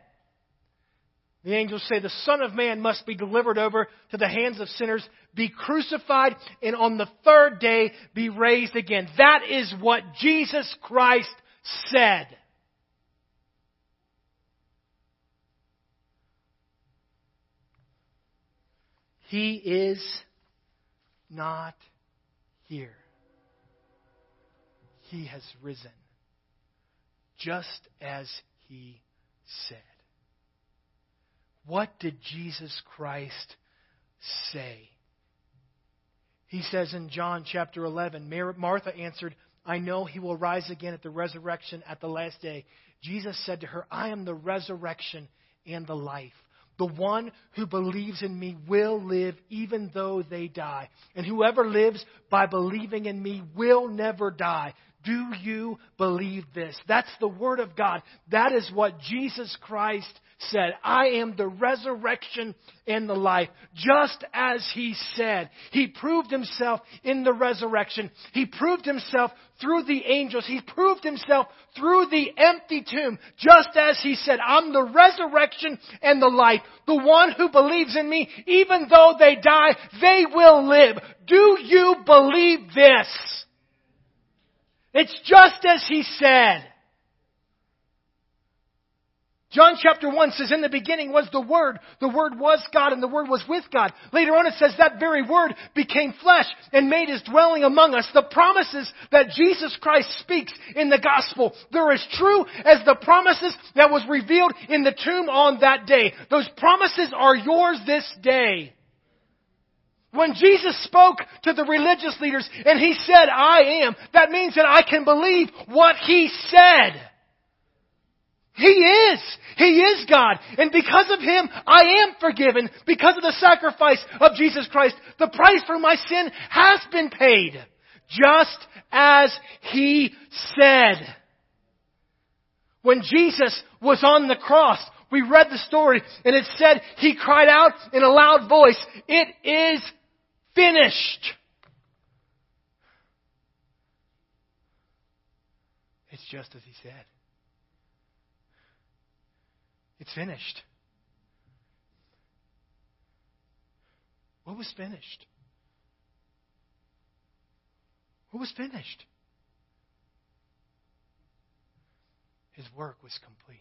The 1.47 1.55
angels 1.55 1.81
say 1.87 1.99
the 1.99 2.09
Son 2.25 2.41
of 2.41 2.55
Man 2.55 2.81
must 2.81 3.05
be 3.05 3.15
delivered 3.15 3.57
over 3.57 3.87
to 4.11 4.17
the 4.17 4.27
hands 4.27 4.59
of 4.59 4.67
sinners, 4.67 5.07
be 5.33 5.47
crucified, 5.47 6.35
and 6.61 6.75
on 6.75 6.97
the 6.97 7.07
third 7.23 7.59
day 7.59 7.93
be 8.13 8.27
raised 8.27 8.75
again. 8.75 9.07
That 9.17 9.43
is 9.49 9.73
what 9.79 10.01
Jesus 10.19 10.75
Christ 10.81 11.33
said. 11.85 12.27
He 19.29 19.53
is 19.53 20.03
not 21.29 21.75
here. 22.67 22.91
He 25.03 25.27
has 25.27 25.43
risen, 25.63 25.91
just 27.37 27.87
as 28.01 28.29
he 28.67 28.99
said. 29.69 29.77
What 31.67 31.89
did 31.99 32.17
Jesus 32.21 32.81
Christ 32.95 33.55
say? 34.51 34.89
He 36.47 36.61
says 36.61 36.93
in 36.93 37.09
John 37.09 37.43
chapter 37.45 37.83
11, 37.83 38.29
Martha 38.57 38.95
answered, 38.95 39.35
I 39.65 39.79
know 39.79 40.05
he 40.05 40.19
will 40.19 40.37
rise 40.37 40.69
again 40.69 40.93
at 40.93 41.03
the 41.03 41.09
resurrection 41.09 41.83
at 41.85 41.99
the 41.99 42.07
last 42.07 42.41
day. 42.41 42.65
Jesus 43.03 43.37
said 43.45 43.61
to 43.61 43.67
her, 43.67 43.85
I 43.91 44.09
am 44.09 44.23
the 44.23 44.33
resurrection 44.33 45.27
and 45.65 45.85
the 45.85 45.95
life. 45.95 46.31
The 46.77 46.85
one 46.87 47.31
who 47.55 47.65
believes 47.65 48.21
in 48.21 48.39
me 48.39 48.55
will 48.67 49.03
live 49.03 49.35
even 49.49 49.91
though 49.93 50.23
they 50.23 50.47
die. 50.47 50.89
And 51.15 51.25
whoever 51.25 51.65
lives 51.67 52.03
by 52.29 52.45
believing 52.45 53.05
in 53.05 53.21
me 53.21 53.43
will 53.55 53.89
never 53.89 54.31
die. 54.31 54.73
Do 55.03 55.33
you 55.41 55.79
believe 55.97 56.45
this? 56.55 56.77
That's 56.87 57.11
the 57.19 57.27
Word 57.27 57.59
of 57.59 57.75
God. 57.75 58.03
That 58.31 58.53
is 58.53 58.71
what 58.73 58.99
Jesus 59.01 59.55
Christ 59.61 60.19
said. 60.39 60.73
I 60.83 61.07
am 61.07 61.35
the 61.35 61.47
resurrection 61.47 62.55
and 62.85 63.09
the 63.09 63.15
life. 63.15 63.49
Just 63.75 64.23
as 64.33 64.69
He 64.73 64.95
said. 65.15 65.49
He 65.71 65.87
proved 65.87 66.31
Himself 66.31 66.81
in 67.03 67.23
the 67.23 67.33
resurrection. 67.33 68.11
He 68.33 68.45
proved 68.45 68.85
Himself 68.85 69.31
through 69.59 69.83
the 69.83 70.03
angels. 70.05 70.45
He 70.45 70.61
proved 70.61 71.03
Himself 71.03 71.47
through 71.75 72.07
the 72.11 72.31
empty 72.37 72.85
tomb. 72.89 73.17
Just 73.37 73.69
as 73.75 73.99
He 74.01 74.15
said, 74.15 74.39
I'm 74.45 74.73
the 74.73 74.83
resurrection 74.83 75.79
and 76.01 76.21
the 76.21 76.27
life. 76.27 76.61
The 76.85 76.95
one 76.95 77.31
who 77.31 77.49
believes 77.49 77.95
in 77.95 78.09
me, 78.09 78.29
even 78.45 78.87
though 78.89 79.15
they 79.17 79.35
die, 79.35 79.75
they 79.99 80.25
will 80.31 80.67
live. 80.67 80.97
Do 81.25 81.57
you 81.61 81.95
believe 82.05 82.73
this? 82.73 83.07
It's 84.93 85.19
just 85.25 85.63
as 85.65 85.85
he 85.87 86.01
said. 86.01 86.65
John 89.57 89.73
chapter 89.81 90.07
1 90.07 90.31
says, 90.33 90.51
In 90.51 90.61
the 90.61 90.69
beginning 90.69 91.11
was 91.11 91.27
the 91.31 91.41
Word. 91.41 91.79
The 91.99 92.07
Word 92.07 92.37
was 92.37 92.63
God, 92.71 92.93
and 92.93 93.01
the 93.01 93.07
Word 93.07 93.27
was 93.27 93.43
with 93.49 93.63
God. 93.73 93.91
Later 94.13 94.35
on 94.35 94.45
it 94.45 94.53
says, 94.59 94.75
That 94.77 94.99
very 94.99 95.27
Word 95.27 95.55
became 95.73 96.13
flesh 96.21 96.45
and 96.71 96.91
made 96.91 97.09
his 97.09 97.23
dwelling 97.23 97.63
among 97.63 97.95
us. 97.95 98.07
The 98.13 98.21
promises 98.29 98.93
that 99.11 99.31
Jesus 99.35 99.75
Christ 99.81 100.09
speaks 100.19 100.53
in 100.75 100.91
the 100.91 100.99
gospel, 100.99 101.55
they're 101.71 101.91
as 101.91 102.05
true 102.11 102.45
as 102.65 102.85
the 102.85 102.97
promises 103.01 103.57
that 103.75 103.89
was 103.89 104.05
revealed 104.07 104.53
in 104.69 104.83
the 104.83 104.91
tomb 104.91 105.27
on 105.27 105.61
that 105.61 105.87
day. 105.87 106.13
Those 106.29 106.47
promises 106.55 107.11
are 107.17 107.35
yours 107.35 107.79
this 107.87 108.05
day. 108.21 108.75
When 110.11 110.35
Jesus 110.35 110.83
spoke 110.83 111.17
to 111.45 111.53
the 111.53 111.65
religious 111.65 112.15
leaders 112.21 112.47
and 112.63 112.79
he 112.79 112.93
said, 112.93 113.27
I 113.27 113.85
am, 113.85 113.95
that 114.13 114.29
means 114.29 114.53
that 114.53 114.67
I 114.67 114.83
can 114.87 115.03
believe 115.03 115.49
what 115.65 115.95
he 115.95 116.29
said. 116.49 117.01
He 118.57 118.65
is. 118.65 119.37
He 119.55 119.79
is 119.79 120.05
God. 120.09 120.39
And 120.57 120.71
because 120.71 121.11
of 121.11 121.19
Him, 121.19 121.47
I 121.65 122.03
am 122.03 122.15
forgiven. 122.19 122.69
Because 122.85 123.15
of 123.15 123.23
the 123.23 123.35
sacrifice 123.39 124.03
of 124.19 124.35
Jesus 124.35 124.67
Christ, 124.71 124.95
the 125.19 125.27
price 125.27 125.61
for 125.67 125.77
my 125.77 125.95
sin 125.95 126.31
has 126.49 126.79
been 126.91 127.09
paid. 127.09 127.53
Just 128.09 128.57
as 128.91 129.37
He 129.61 130.11
said. 130.59 130.95
When 132.81 133.01
Jesus 133.01 133.61
was 133.81 134.03
on 134.03 134.27
the 134.27 134.35
cross, 134.35 134.79
we 135.11 135.21
read 135.21 135.47
the 135.49 135.57
story 135.59 136.01
and 136.25 136.35
it 136.35 136.45
said 136.57 136.81
He 136.97 137.15
cried 137.15 137.49
out 137.49 137.73
in 137.93 138.01
a 138.01 138.09
loud 138.09 138.49
voice, 138.49 138.83
It 139.07 139.27
is 139.43 139.81
finished. 140.55 141.33
It's 146.09 146.25
just 146.31 146.55
as 146.55 146.63
he 146.63 146.73
said. 146.81 147.05
It's 150.07 150.15
finished. 150.15 150.61
What 154.45 154.57
was 154.57 154.73
finished? 154.77 155.25
What 158.31 158.39
was 158.39 158.53
finished? 158.55 159.05
His 162.53 162.65
work 162.73 162.95
was 163.03 163.19
complete. 163.21 163.59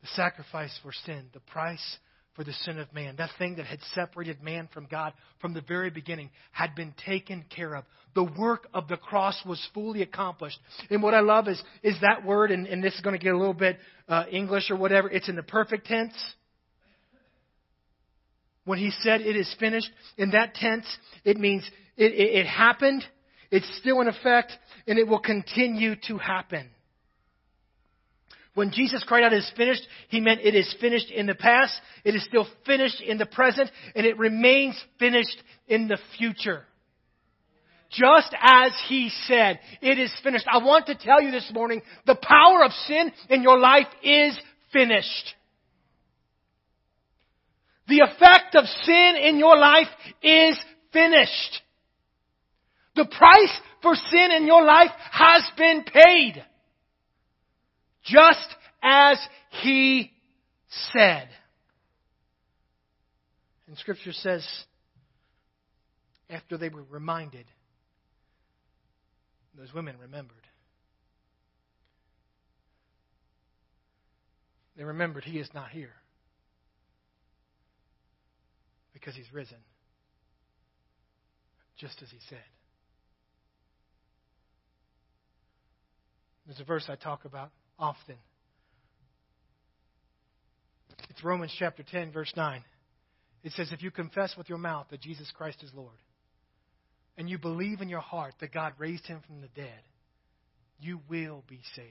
The 0.00 0.08
sacrifice 0.08 0.76
for 0.82 0.92
sin, 1.04 1.26
the 1.34 1.40
price 1.40 1.98
for 2.34 2.44
the 2.44 2.52
sin 2.52 2.78
of 2.78 2.92
man. 2.94 3.16
That 3.16 3.30
thing 3.38 3.56
that 3.56 3.66
had 3.66 3.80
separated 3.94 4.42
man 4.42 4.68
from 4.72 4.86
God 4.90 5.12
from 5.40 5.54
the 5.54 5.60
very 5.60 5.90
beginning 5.90 6.30
had 6.50 6.74
been 6.74 6.94
taken 7.04 7.44
care 7.54 7.74
of. 7.74 7.84
The 8.14 8.24
work 8.24 8.68
of 8.72 8.88
the 8.88 8.96
cross 8.96 9.40
was 9.44 9.64
fully 9.74 10.02
accomplished. 10.02 10.58
And 10.90 11.02
what 11.02 11.14
I 11.14 11.20
love 11.20 11.48
is, 11.48 11.62
is 11.82 11.96
that 12.00 12.24
word, 12.24 12.50
and, 12.50 12.66
and 12.66 12.82
this 12.82 12.94
is 12.94 13.00
going 13.00 13.18
to 13.18 13.22
get 13.22 13.34
a 13.34 13.38
little 13.38 13.54
bit 13.54 13.78
uh, 14.08 14.24
English 14.30 14.70
or 14.70 14.76
whatever, 14.76 15.10
it's 15.10 15.28
in 15.28 15.36
the 15.36 15.42
perfect 15.42 15.86
tense. 15.86 16.14
When 18.64 18.78
he 18.78 18.90
said 19.00 19.20
it 19.22 19.36
is 19.36 19.54
finished, 19.58 19.90
in 20.16 20.30
that 20.30 20.54
tense, 20.54 20.86
it 21.24 21.36
means 21.36 21.68
it, 21.96 22.12
it, 22.12 22.40
it 22.40 22.46
happened, 22.46 23.04
it's 23.50 23.68
still 23.78 24.00
in 24.00 24.08
effect, 24.08 24.52
and 24.86 24.98
it 24.98 25.06
will 25.06 25.20
continue 25.20 25.96
to 26.08 26.18
happen. 26.18 26.70
When 28.54 28.70
Jesus 28.70 29.02
cried 29.04 29.24
out, 29.24 29.32
it 29.32 29.38
is 29.38 29.52
finished, 29.56 29.82
he 30.08 30.20
meant 30.20 30.40
it 30.42 30.54
is 30.54 30.74
finished 30.78 31.10
in 31.10 31.26
the 31.26 31.34
past, 31.34 31.72
it 32.04 32.14
is 32.14 32.24
still 32.24 32.46
finished 32.66 33.00
in 33.00 33.16
the 33.16 33.26
present, 33.26 33.70
and 33.94 34.04
it 34.04 34.18
remains 34.18 34.78
finished 34.98 35.42
in 35.68 35.88
the 35.88 35.98
future. 36.18 36.64
Just 37.90 38.34
as 38.40 38.72
he 38.88 39.10
said, 39.26 39.58
it 39.80 39.98
is 39.98 40.12
finished. 40.22 40.46
I 40.50 40.58
want 40.58 40.86
to 40.86 40.94
tell 40.94 41.22
you 41.22 41.30
this 41.30 41.50
morning, 41.52 41.82
the 42.06 42.14
power 42.16 42.64
of 42.64 42.72
sin 42.86 43.12
in 43.30 43.42
your 43.42 43.58
life 43.58 43.86
is 44.02 44.38
finished. 44.72 45.34
The 47.88 48.00
effect 48.00 48.54
of 48.54 48.64
sin 48.84 49.16
in 49.22 49.38
your 49.38 49.56
life 49.56 49.88
is 50.22 50.58
finished. 50.92 51.62
The 52.96 53.06
price 53.06 53.60
for 53.82 53.94
sin 53.94 54.30
in 54.36 54.46
your 54.46 54.64
life 54.64 54.90
has 55.10 55.42
been 55.56 55.84
paid 55.84 56.44
just 58.04 58.56
as 58.82 59.18
he 59.62 60.12
said. 60.92 61.28
And 63.66 63.78
Scripture 63.78 64.12
says, 64.12 64.46
after 66.28 66.56
they 66.56 66.68
were 66.68 66.84
reminded, 66.90 67.46
those 69.56 69.72
women 69.72 69.96
remembered. 70.00 70.36
They 74.76 74.84
remembered 74.84 75.24
he 75.24 75.38
is 75.38 75.48
not 75.54 75.70
here 75.70 75.92
because 78.94 79.14
he's 79.14 79.30
risen, 79.32 79.58
just 81.76 82.00
as 82.02 82.10
he 82.10 82.18
said. 82.28 82.38
There's 86.46 86.60
a 86.60 86.64
verse 86.64 86.86
I 86.88 86.96
talk 86.96 87.24
about 87.24 87.50
often. 87.78 88.16
It's 91.10 91.22
Romans 91.24 91.54
chapter 91.58 91.82
10, 91.82 92.12
verse 92.12 92.32
9. 92.36 92.62
It 93.42 93.52
says, 93.52 93.70
If 93.72 93.82
you 93.82 93.90
confess 93.90 94.36
with 94.36 94.48
your 94.48 94.58
mouth 94.58 94.86
that 94.90 95.00
Jesus 95.00 95.30
Christ 95.36 95.62
is 95.62 95.70
Lord, 95.74 95.90
and 97.16 97.28
you 97.28 97.38
believe 97.38 97.80
in 97.80 97.88
your 97.88 98.00
heart 98.00 98.34
that 98.40 98.52
God 98.52 98.72
raised 98.78 99.06
him 99.06 99.20
from 99.26 99.40
the 99.40 99.48
dead, 99.48 99.80
you 100.80 101.00
will 101.08 101.44
be 101.48 101.60
saved. 101.76 101.88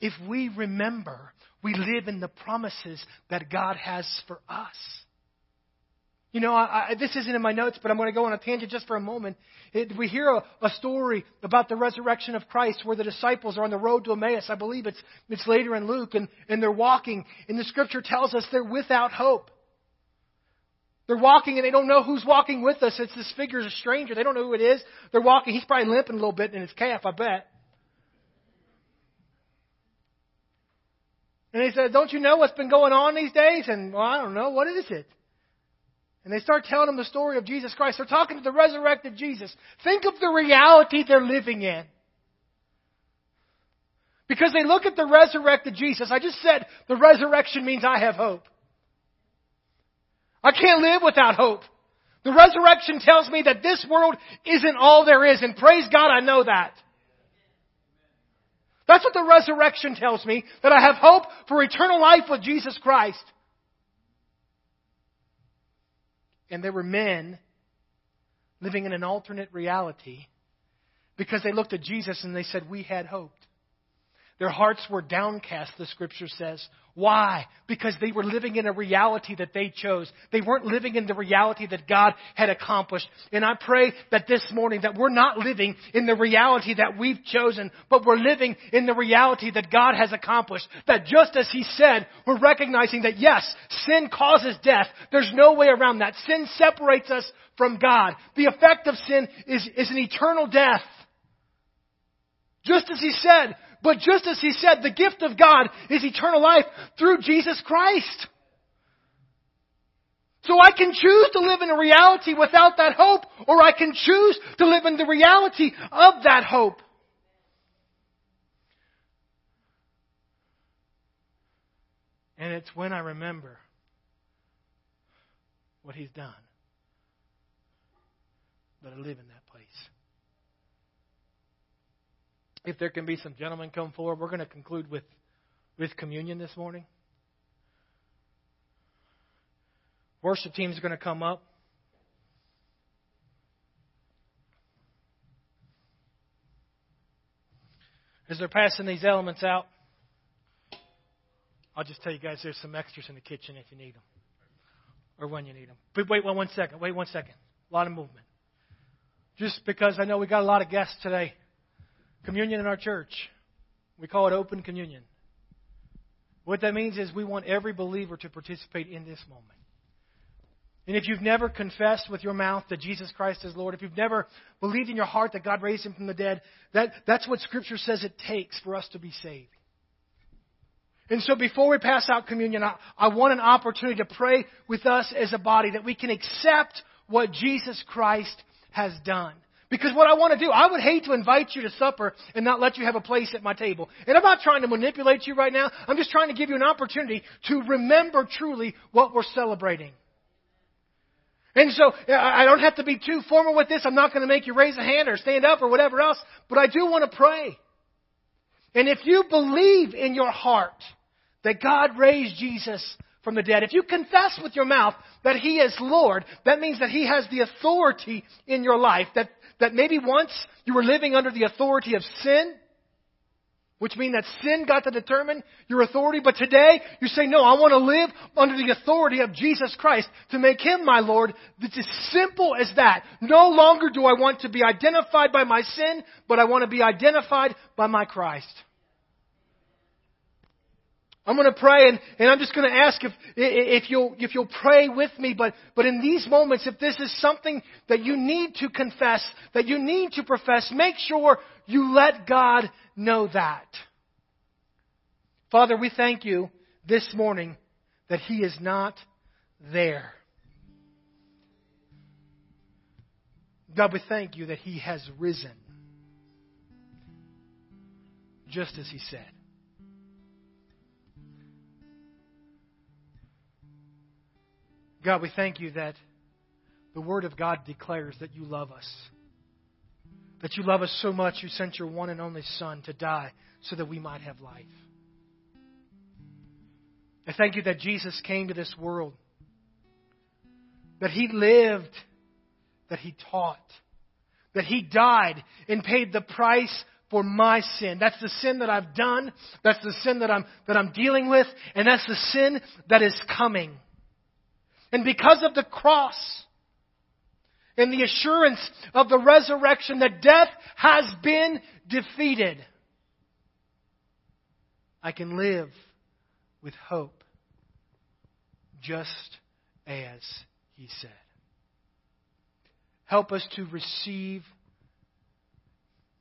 If 0.00 0.12
we 0.28 0.50
remember, 0.50 1.32
we 1.62 1.74
live 1.74 2.08
in 2.08 2.20
the 2.20 2.28
promises 2.28 3.02
that 3.30 3.50
God 3.50 3.76
has 3.76 4.06
for 4.26 4.40
us. 4.48 4.76
You 6.34 6.40
know, 6.40 6.52
I, 6.52 6.88
I, 6.90 6.94
this 6.98 7.14
isn't 7.14 7.32
in 7.32 7.40
my 7.42 7.52
notes, 7.52 7.78
but 7.80 7.92
I'm 7.92 7.96
going 7.96 8.08
to 8.08 8.12
go 8.12 8.24
on 8.24 8.32
a 8.32 8.38
tangent 8.38 8.72
just 8.72 8.88
for 8.88 8.96
a 8.96 9.00
moment. 9.00 9.36
It, 9.72 9.96
we 9.96 10.08
hear 10.08 10.28
a, 10.30 10.42
a, 10.62 10.70
story 10.70 11.24
about 11.44 11.68
the 11.68 11.76
resurrection 11.76 12.34
of 12.34 12.48
Christ 12.48 12.80
where 12.84 12.96
the 12.96 13.04
disciples 13.04 13.56
are 13.56 13.62
on 13.62 13.70
the 13.70 13.78
road 13.78 14.06
to 14.06 14.12
Emmaus. 14.14 14.46
I 14.48 14.56
believe 14.56 14.86
it's, 14.86 15.00
it's 15.28 15.46
later 15.46 15.76
in 15.76 15.86
Luke, 15.86 16.14
and, 16.14 16.26
and 16.48 16.60
they're 16.60 16.72
walking, 16.72 17.24
and 17.48 17.56
the 17.56 17.62
scripture 17.62 18.02
tells 18.04 18.34
us 18.34 18.44
they're 18.50 18.64
without 18.64 19.12
hope. 19.12 19.52
They're 21.06 21.16
walking 21.16 21.56
and 21.56 21.64
they 21.64 21.70
don't 21.70 21.86
know 21.86 22.02
who's 22.02 22.24
walking 22.26 22.62
with 22.62 22.82
us. 22.82 22.96
It's 22.98 23.14
this 23.14 23.32
figure's 23.36 23.66
a 23.66 23.70
stranger. 23.70 24.16
They 24.16 24.24
don't 24.24 24.34
know 24.34 24.42
who 24.42 24.54
it 24.54 24.60
is. 24.60 24.82
They're 25.12 25.20
walking. 25.20 25.54
He's 25.54 25.64
probably 25.64 25.86
limping 25.94 26.14
a 26.14 26.18
little 26.18 26.32
bit 26.32 26.52
in 26.52 26.62
his 26.62 26.72
calf, 26.72 27.02
I 27.06 27.12
bet. 27.12 27.46
And 31.52 31.62
he 31.62 31.70
said, 31.70 31.92
Don't 31.92 32.12
you 32.12 32.18
know 32.18 32.38
what's 32.38 32.54
been 32.54 32.70
going 32.70 32.92
on 32.92 33.14
these 33.14 33.30
days? 33.30 33.66
And, 33.68 33.92
well, 33.92 34.02
I 34.02 34.16
don't 34.20 34.34
know. 34.34 34.50
What 34.50 34.66
is 34.66 34.86
it? 34.90 35.06
And 36.24 36.32
they 36.32 36.38
start 36.38 36.64
telling 36.64 36.86
them 36.86 36.96
the 36.96 37.04
story 37.04 37.36
of 37.36 37.44
Jesus 37.44 37.74
Christ. 37.74 37.98
They're 37.98 38.06
talking 38.06 38.38
to 38.38 38.42
the 38.42 38.52
resurrected 38.52 39.16
Jesus. 39.16 39.54
Think 39.82 40.04
of 40.06 40.14
the 40.20 40.28
reality 40.28 41.04
they're 41.06 41.20
living 41.20 41.62
in. 41.62 41.84
Because 44.26 44.52
they 44.54 44.64
look 44.64 44.86
at 44.86 44.96
the 44.96 45.06
resurrected 45.06 45.74
Jesus. 45.74 46.10
I 46.10 46.18
just 46.18 46.40
said 46.40 46.66
the 46.88 46.96
resurrection 46.96 47.66
means 47.66 47.84
I 47.84 47.98
have 47.98 48.14
hope. 48.14 48.44
I 50.42 50.52
can't 50.52 50.80
live 50.80 51.02
without 51.04 51.34
hope. 51.34 51.60
The 52.24 52.32
resurrection 52.32 53.00
tells 53.00 53.28
me 53.28 53.42
that 53.42 53.62
this 53.62 53.86
world 53.88 54.16
isn't 54.46 54.76
all 54.78 55.04
there 55.04 55.26
is, 55.26 55.42
and 55.42 55.54
praise 55.54 55.86
God 55.92 56.10
I 56.10 56.20
know 56.20 56.42
that. 56.42 56.72
That's 58.88 59.04
what 59.04 59.12
the 59.12 59.26
resurrection 59.28 59.94
tells 59.94 60.24
me, 60.24 60.44
that 60.62 60.72
I 60.72 60.80
have 60.80 60.96
hope 60.96 61.24
for 61.48 61.62
eternal 61.62 62.00
life 62.00 62.24
with 62.30 62.42
Jesus 62.42 62.78
Christ. 62.82 63.22
And 66.54 66.62
there 66.62 66.70
were 66.70 66.84
men 66.84 67.40
living 68.60 68.86
in 68.86 68.92
an 68.92 69.02
alternate 69.02 69.48
reality 69.52 70.26
because 71.16 71.42
they 71.42 71.50
looked 71.50 71.72
at 71.72 71.82
Jesus 71.82 72.22
and 72.22 72.34
they 72.34 72.44
said, 72.44 72.70
We 72.70 72.84
had 72.84 73.06
hoped. 73.06 73.44
Their 74.38 74.48
hearts 74.48 74.84
were 74.90 75.02
downcast, 75.02 75.72
the 75.78 75.86
scripture 75.86 76.26
says. 76.26 76.66
Why? 76.94 77.46
Because 77.66 77.96
they 78.00 78.12
were 78.12 78.22
living 78.22 78.54
in 78.54 78.66
a 78.66 78.72
reality 78.72 79.34
that 79.36 79.52
they 79.52 79.72
chose. 79.74 80.10
They 80.30 80.40
weren't 80.40 80.64
living 80.64 80.94
in 80.94 81.06
the 81.06 81.14
reality 81.14 81.66
that 81.68 81.88
God 81.88 82.14
had 82.34 82.50
accomplished. 82.50 83.08
And 83.32 83.44
I 83.44 83.54
pray 83.60 83.92
that 84.12 84.26
this 84.28 84.44
morning 84.52 84.82
that 84.82 84.96
we're 84.96 85.08
not 85.08 85.38
living 85.38 85.74
in 85.92 86.06
the 86.06 86.14
reality 86.14 86.74
that 86.74 86.96
we've 86.96 87.22
chosen, 87.24 87.72
but 87.90 88.04
we're 88.04 88.16
living 88.16 88.56
in 88.72 88.86
the 88.86 88.94
reality 88.94 89.50
that 89.52 89.72
God 89.72 89.94
has 89.96 90.12
accomplished. 90.12 90.68
That 90.86 91.06
just 91.06 91.36
as 91.36 91.48
He 91.52 91.64
said, 91.64 92.06
we're 92.26 92.38
recognizing 92.38 93.02
that 93.02 93.18
yes, 93.18 93.42
sin 93.86 94.08
causes 94.12 94.56
death. 94.62 94.86
There's 95.10 95.32
no 95.34 95.54
way 95.54 95.66
around 95.66 95.98
that. 95.98 96.14
Sin 96.26 96.46
separates 96.56 97.10
us 97.10 97.28
from 97.56 97.78
God. 97.78 98.14
The 98.36 98.46
effect 98.46 98.86
of 98.86 98.94
sin 99.06 99.28
is, 99.48 99.68
is 99.76 99.90
an 99.90 99.98
eternal 99.98 100.46
death. 100.46 100.82
Just 102.64 102.88
as 102.90 103.00
He 103.00 103.10
said, 103.10 103.56
but 103.84 103.98
just 103.98 104.26
as 104.26 104.40
he 104.40 104.50
said, 104.52 104.82
the 104.82 104.90
gift 104.90 105.22
of 105.22 105.38
God 105.38 105.68
is 105.90 106.02
eternal 106.02 106.40
life 106.40 106.64
through 106.98 107.18
Jesus 107.20 107.62
Christ. 107.64 108.26
So 110.44 110.58
I 110.60 110.72
can 110.72 110.92
choose 110.92 111.28
to 111.34 111.40
live 111.40 111.60
in 111.60 111.70
a 111.70 111.78
reality 111.78 112.34
without 112.34 112.78
that 112.78 112.94
hope, 112.96 113.24
or 113.46 113.62
I 113.62 113.72
can 113.72 113.92
choose 113.94 114.38
to 114.58 114.66
live 114.66 114.86
in 114.86 114.96
the 114.96 115.06
reality 115.06 115.70
of 115.92 116.24
that 116.24 116.44
hope. 116.44 116.80
And 122.38 122.52
it's 122.52 122.74
when 122.74 122.92
I 122.92 122.98
remember 122.98 123.58
what 125.82 125.94
He's 125.94 126.10
done 126.10 126.32
that 128.82 128.92
I 128.92 128.96
live 128.96 129.18
in 129.18 129.28
that 129.28 129.43
If 132.64 132.78
there 132.78 132.88
can 132.88 133.04
be 133.04 133.16
some 133.16 133.34
gentlemen 133.38 133.70
come 133.70 133.92
forward, 133.92 134.18
we're 134.18 134.28
going 134.28 134.40
to 134.40 134.46
conclude 134.46 134.90
with, 134.90 135.02
with 135.78 135.94
communion 135.96 136.38
this 136.38 136.56
morning. 136.56 136.86
Worship 140.22 140.54
team 140.54 140.70
is 140.70 140.80
going 140.80 140.92
to 140.92 140.96
come 140.96 141.22
up. 141.22 141.42
As 148.30 148.38
they're 148.38 148.48
passing 148.48 148.86
these 148.86 149.04
elements 149.04 149.44
out, 149.44 149.66
I'll 151.76 151.84
just 151.84 152.02
tell 152.02 152.12
you 152.12 152.18
guys 152.18 152.40
there's 152.42 152.56
some 152.56 152.74
extras 152.74 153.04
in 153.10 153.14
the 153.14 153.20
kitchen 153.20 153.56
if 153.56 153.66
you 153.70 153.76
need 153.76 153.94
them. 153.94 154.02
Or 155.20 155.28
when 155.28 155.44
you 155.44 155.52
need 155.52 155.68
them. 155.68 155.76
But 155.94 156.08
wait 156.08 156.24
one, 156.24 156.34
one 156.34 156.48
second. 156.54 156.80
Wait 156.80 156.94
one 156.94 157.06
second. 157.06 157.34
A 157.70 157.74
lot 157.74 157.86
of 157.86 157.92
movement. 157.92 158.26
Just 159.36 159.60
because 159.66 159.96
I 159.98 160.04
know 160.04 160.16
we 160.16 160.26
got 160.26 160.40
a 160.40 160.46
lot 160.46 160.62
of 160.62 160.70
guests 160.70 160.96
today. 161.02 161.34
Communion 162.24 162.60
in 162.60 162.66
our 162.66 162.76
church, 162.76 163.10
we 163.98 164.06
call 164.06 164.26
it 164.26 164.32
open 164.32 164.62
communion. 164.62 165.02
What 166.44 166.60
that 166.60 166.74
means 166.74 166.98
is 166.98 167.12
we 167.14 167.24
want 167.24 167.46
every 167.46 167.72
believer 167.72 168.16
to 168.18 168.28
participate 168.28 168.88
in 168.88 169.04
this 169.04 169.20
moment. 169.28 169.48
And 170.86 170.96
if 170.96 171.08
you've 171.08 171.22
never 171.22 171.48
confessed 171.48 172.10
with 172.10 172.22
your 172.22 172.34
mouth 172.34 172.64
that 172.68 172.80
Jesus 172.80 173.10
Christ 173.16 173.44
is 173.44 173.56
Lord, 173.56 173.74
if 173.74 173.80
you've 173.80 173.96
never 173.96 174.26
believed 174.60 174.90
in 174.90 174.96
your 174.96 175.06
heart 175.06 175.32
that 175.32 175.42
God 175.42 175.62
raised 175.62 175.86
him 175.86 175.94
from 175.94 176.06
the 176.06 176.14
dead, 176.14 176.42
that, 176.74 176.92
that's 177.06 177.26
what 177.26 177.40
Scripture 177.40 177.78
says 177.78 178.04
it 178.04 178.12
takes 178.28 178.60
for 178.60 178.74
us 178.74 178.86
to 178.92 178.98
be 178.98 179.10
saved. 179.22 179.48
And 181.08 181.22
so 181.22 181.36
before 181.36 181.70
we 181.70 181.78
pass 181.78 182.08
out 182.10 182.26
communion, 182.26 182.62
I, 182.62 182.76
I 182.98 183.08
want 183.08 183.32
an 183.32 183.40
opportunity 183.40 183.98
to 183.98 184.14
pray 184.14 184.44
with 184.68 184.84
us 184.84 185.12
as 185.16 185.32
a 185.32 185.38
body 185.38 185.70
that 185.70 185.84
we 185.84 185.94
can 185.94 186.10
accept 186.10 186.82
what 187.08 187.32
Jesus 187.32 187.82
Christ 187.86 188.42
has 188.70 188.92
done. 189.04 189.34
Because 189.70 189.94
what 189.94 190.08
I 190.08 190.14
want 190.14 190.38
to 190.38 190.38
do, 190.38 190.50
I 190.50 190.70
would 190.70 190.80
hate 190.80 191.04
to 191.04 191.12
invite 191.12 191.50
you 191.54 191.62
to 191.62 191.70
supper 191.70 192.12
and 192.34 192.44
not 192.44 192.60
let 192.60 192.76
you 192.76 192.84
have 192.84 192.96
a 192.96 193.00
place 193.00 193.34
at 193.34 193.42
my 193.42 193.54
table. 193.54 193.88
And 194.06 194.16
I'm 194.16 194.22
not 194.22 194.40
trying 194.40 194.62
to 194.62 194.68
manipulate 194.68 195.26
you 195.26 195.34
right 195.34 195.52
now. 195.52 195.70
I'm 195.88 195.96
just 195.96 196.10
trying 196.10 196.28
to 196.28 196.34
give 196.34 196.50
you 196.50 196.56
an 196.56 196.62
opportunity 196.62 197.22
to 197.48 197.62
remember 197.62 198.28
truly 198.30 198.74
what 198.92 199.14
we're 199.14 199.22
celebrating. 199.34 199.92
And 201.56 201.72
so 201.72 201.92
I 202.08 202.44
don't 202.44 202.60
have 202.60 202.76
to 202.76 202.84
be 202.84 202.98
too 202.98 203.20
formal 203.28 203.54
with 203.54 203.68
this. 203.68 203.82
I'm 203.84 203.94
not 203.94 204.12
going 204.12 204.22
to 204.22 204.26
make 204.26 204.46
you 204.46 204.54
raise 204.54 204.76
a 204.76 204.82
hand 204.82 205.08
or 205.08 205.16
stand 205.16 205.44
up 205.44 205.62
or 205.62 205.68
whatever 205.68 206.00
else, 206.00 206.18
but 206.48 206.58
I 206.58 206.66
do 206.66 206.86
want 206.86 207.10
to 207.10 207.16
pray. 207.16 207.56
And 208.74 208.88
if 208.88 208.98
you 209.04 209.24
believe 209.30 209.94
in 209.94 210.14
your 210.14 210.32
heart 210.32 210.82
that 211.44 211.62
God 211.62 211.96
raised 211.96 212.36
Jesus 212.36 212.96
from 213.22 213.36
the 213.36 213.42
dead, 213.42 213.62
if 213.62 213.72
you 213.72 213.84
confess 213.84 214.40
with 214.42 214.56
your 214.56 214.64
mouth 214.64 214.94
that 215.22 215.36
He 215.36 215.58
is 215.58 215.74
Lord, 215.80 216.24
that 216.44 216.58
means 216.58 216.80
that 216.80 216.90
He 216.90 217.06
has 217.06 217.26
the 217.30 217.40
authority 217.40 218.24
in 218.48 218.64
your 218.64 218.76
life, 218.76 219.06
that 219.14 219.30
that 219.60 219.74
maybe 219.74 219.98
once 219.98 220.30
you 220.64 220.74
were 220.74 220.84
living 220.84 221.14
under 221.14 221.30
the 221.30 221.44
authority 221.44 221.94
of 221.94 222.02
sin, 222.22 222.54
which 223.78 223.96
means 223.96 224.14
that 224.14 224.24
sin 224.42 224.64
got 224.66 224.84
to 224.84 224.90
determine 224.90 225.42
your 225.68 225.82
authority, 225.82 226.20
but 226.22 226.36
today 226.36 226.80
you 227.00 227.08
say, 227.08 227.26
no, 227.26 227.42
I 227.42 227.58
want 227.60 227.72
to 227.72 227.78
live 227.78 228.10
under 228.36 228.56
the 228.56 228.72
authority 228.72 229.20
of 229.20 229.34
Jesus 229.34 229.76
Christ 229.78 230.08
to 230.30 230.38
make 230.38 230.60
Him 230.60 230.84
my 230.84 231.00
Lord. 231.00 231.34
It's 231.60 231.76
as 231.76 231.86
simple 232.10 232.54
as 232.58 232.72
that. 232.76 233.04
No 233.20 233.48
longer 233.48 233.90
do 233.92 234.06
I 234.06 234.18
want 234.18 234.40
to 234.40 234.48
be 234.48 234.62
identified 234.62 235.32
by 235.32 235.44
my 235.44 235.62
sin, 235.62 236.02
but 236.28 236.38
I 236.38 236.44
want 236.44 236.62
to 236.62 236.68
be 236.68 236.82
identified 236.82 237.54
by 237.76 237.86
my 237.86 238.04
Christ. 238.04 238.46
I'm 241.26 241.36
going 241.36 241.52
to 241.52 241.58
pray, 241.58 241.88
and, 241.88 241.98
and 242.18 242.28
I'm 242.28 242.38
just 242.38 242.54
going 242.54 242.68
to 242.68 242.76
ask 242.76 243.02
if, 243.02 243.12
if, 243.34 243.88
you'll, 243.88 244.14
if 244.18 244.34
you'll 244.34 244.48
pray 244.60 244.90
with 244.90 245.10
me. 245.18 245.34
But, 245.36 245.54
but 245.74 245.86
in 245.86 246.02
these 246.02 246.26
moments, 246.28 246.66
if 246.66 246.78
this 246.78 246.98
is 247.00 247.18
something 247.20 247.62
that 247.88 248.04
you 248.04 248.16
need 248.16 248.56
to 248.56 248.68
confess, 248.68 249.26
that 249.54 249.66
you 249.66 249.78
need 249.78 250.12
to 250.12 250.22
profess, 250.22 250.70
make 250.74 250.96
sure 250.98 251.38
you 251.66 251.94
let 251.94 252.26
God 252.26 252.70
know 252.94 253.26
that. 253.32 253.66
Father, 255.50 255.78
we 255.78 255.90
thank 255.96 256.26
you 256.26 256.50
this 256.86 257.08
morning 257.14 257.56
that 258.10 258.20
He 258.20 258.38
is 258.42 258.56
not 258.60 258.94
there. 259.72 260.12
God, 263.74 263.94
we 263.94 264.00
thank 264.08 264.36
you 264.36 264.46
that 264.46 264.58
He 264.58 264.78
has 264.80 265.00
risen, 265.18 265.52
just 268.50 268.76
as 268.78 268.88
He 268.90 268.98
said. 268.98 269.24
God, 275.04 275.20
we 275.20 275.30
thank 275.36 275.60
you 275.60 275.70
that 275.72 275.96
the 276.94 277.00
Word 277.00 277.24
of 277.24 277.36
God 277.36 277.60
declares 277.66 278.14
that 278.20 278.34
you 278.34 278.44
love 278.44 278.72
us. 278.72 278.88
That 280.40 280.56
you 280.56 280.62
love 280.62 280.82
us 280.82 280.98
so 281.02 281.12
much, 281.12 281.36
you 281.42 281.48
sent 281.48 281.78
your 281.78 281.88
one 281.88 282.08
and 282.08 282.20
only 282.20 282.42
Son 282.58 282.80
to 282.86 282.92
die 282.92 283.32
so 283.62 283.76
that 283.76 283.86
we 283.86 283.98
might 283.98 284.22
have 284.22 284.40
life. 284.40 284.64
I 287.26 287.32
thank 287.32 287.56
you 287.56 287.62
that 287.62 287.80
Jesus 287.80 288.18
came 288.24 288.48
to 288.48 288.54
this 288.54 288.74
world, 288.78 289.14
that 291.00 291.10
He 291.10 291.28
lived, 291.32 291.94
that 292.88 292.98
He 292.98 293.14
taught, 293.30 293.58
that 294.54 294.64
He 294.64 294.82
died 294.82 295.42
and 295.68 295.82
paid 295.82 296.12
the 296.12 296.20
price 296.20 296.84
for 297.10 297.22
my 297.22 297.60
sin. 297.78 297.98
That's 297.98 298.20
the 298.20 298.28
sin 298.40 298.60
that 298.60 298.70
I've 298.70 298.94
done. 298.94 299.32
That's 299.62 299.82
the 299.84 299.94
sin 300.02 300.20
that 300.20 300.30
I'm, 300.30 300.44
that 300.66 300.76
I'm 300.76 300.92
dealing 300.92 301.28
with. 301.28 301.46
And 301.74 301.86
that's 301.86 302.06
the 302.06 302.16
sin 302.32 302.60
that 302.88 303.02
is 303.02 303.18
coming. 303.36 303.72
And 304.92 305.04
because 305.04 305.42
of 305.42 305.54
the 305.54 305.64
cross 305.64 306.16
and 307.76 307.92
the 307.92 308.02
assurance 308.02 308.60
of 308.92 309.08
the 309.08 309.18
resurrection 309.18 309.98
that 310.00 310.22
death 310.22 310.48
has 310.76 311.04
been 311.22 311.60
defeated, 311.88 312.64
I 315.02 315.12
can 315.12 315.36
live 315.36 315.70
with 316.62 316.74
hope 316.74 317.24
just 318.80 319.38
as 319.86 320.20
he 320.76 320.88
said. 321.00 321.10
Help 323.06 323.32
us 323.32 323.46
to 323.56 323.64
receive 323.66 324.42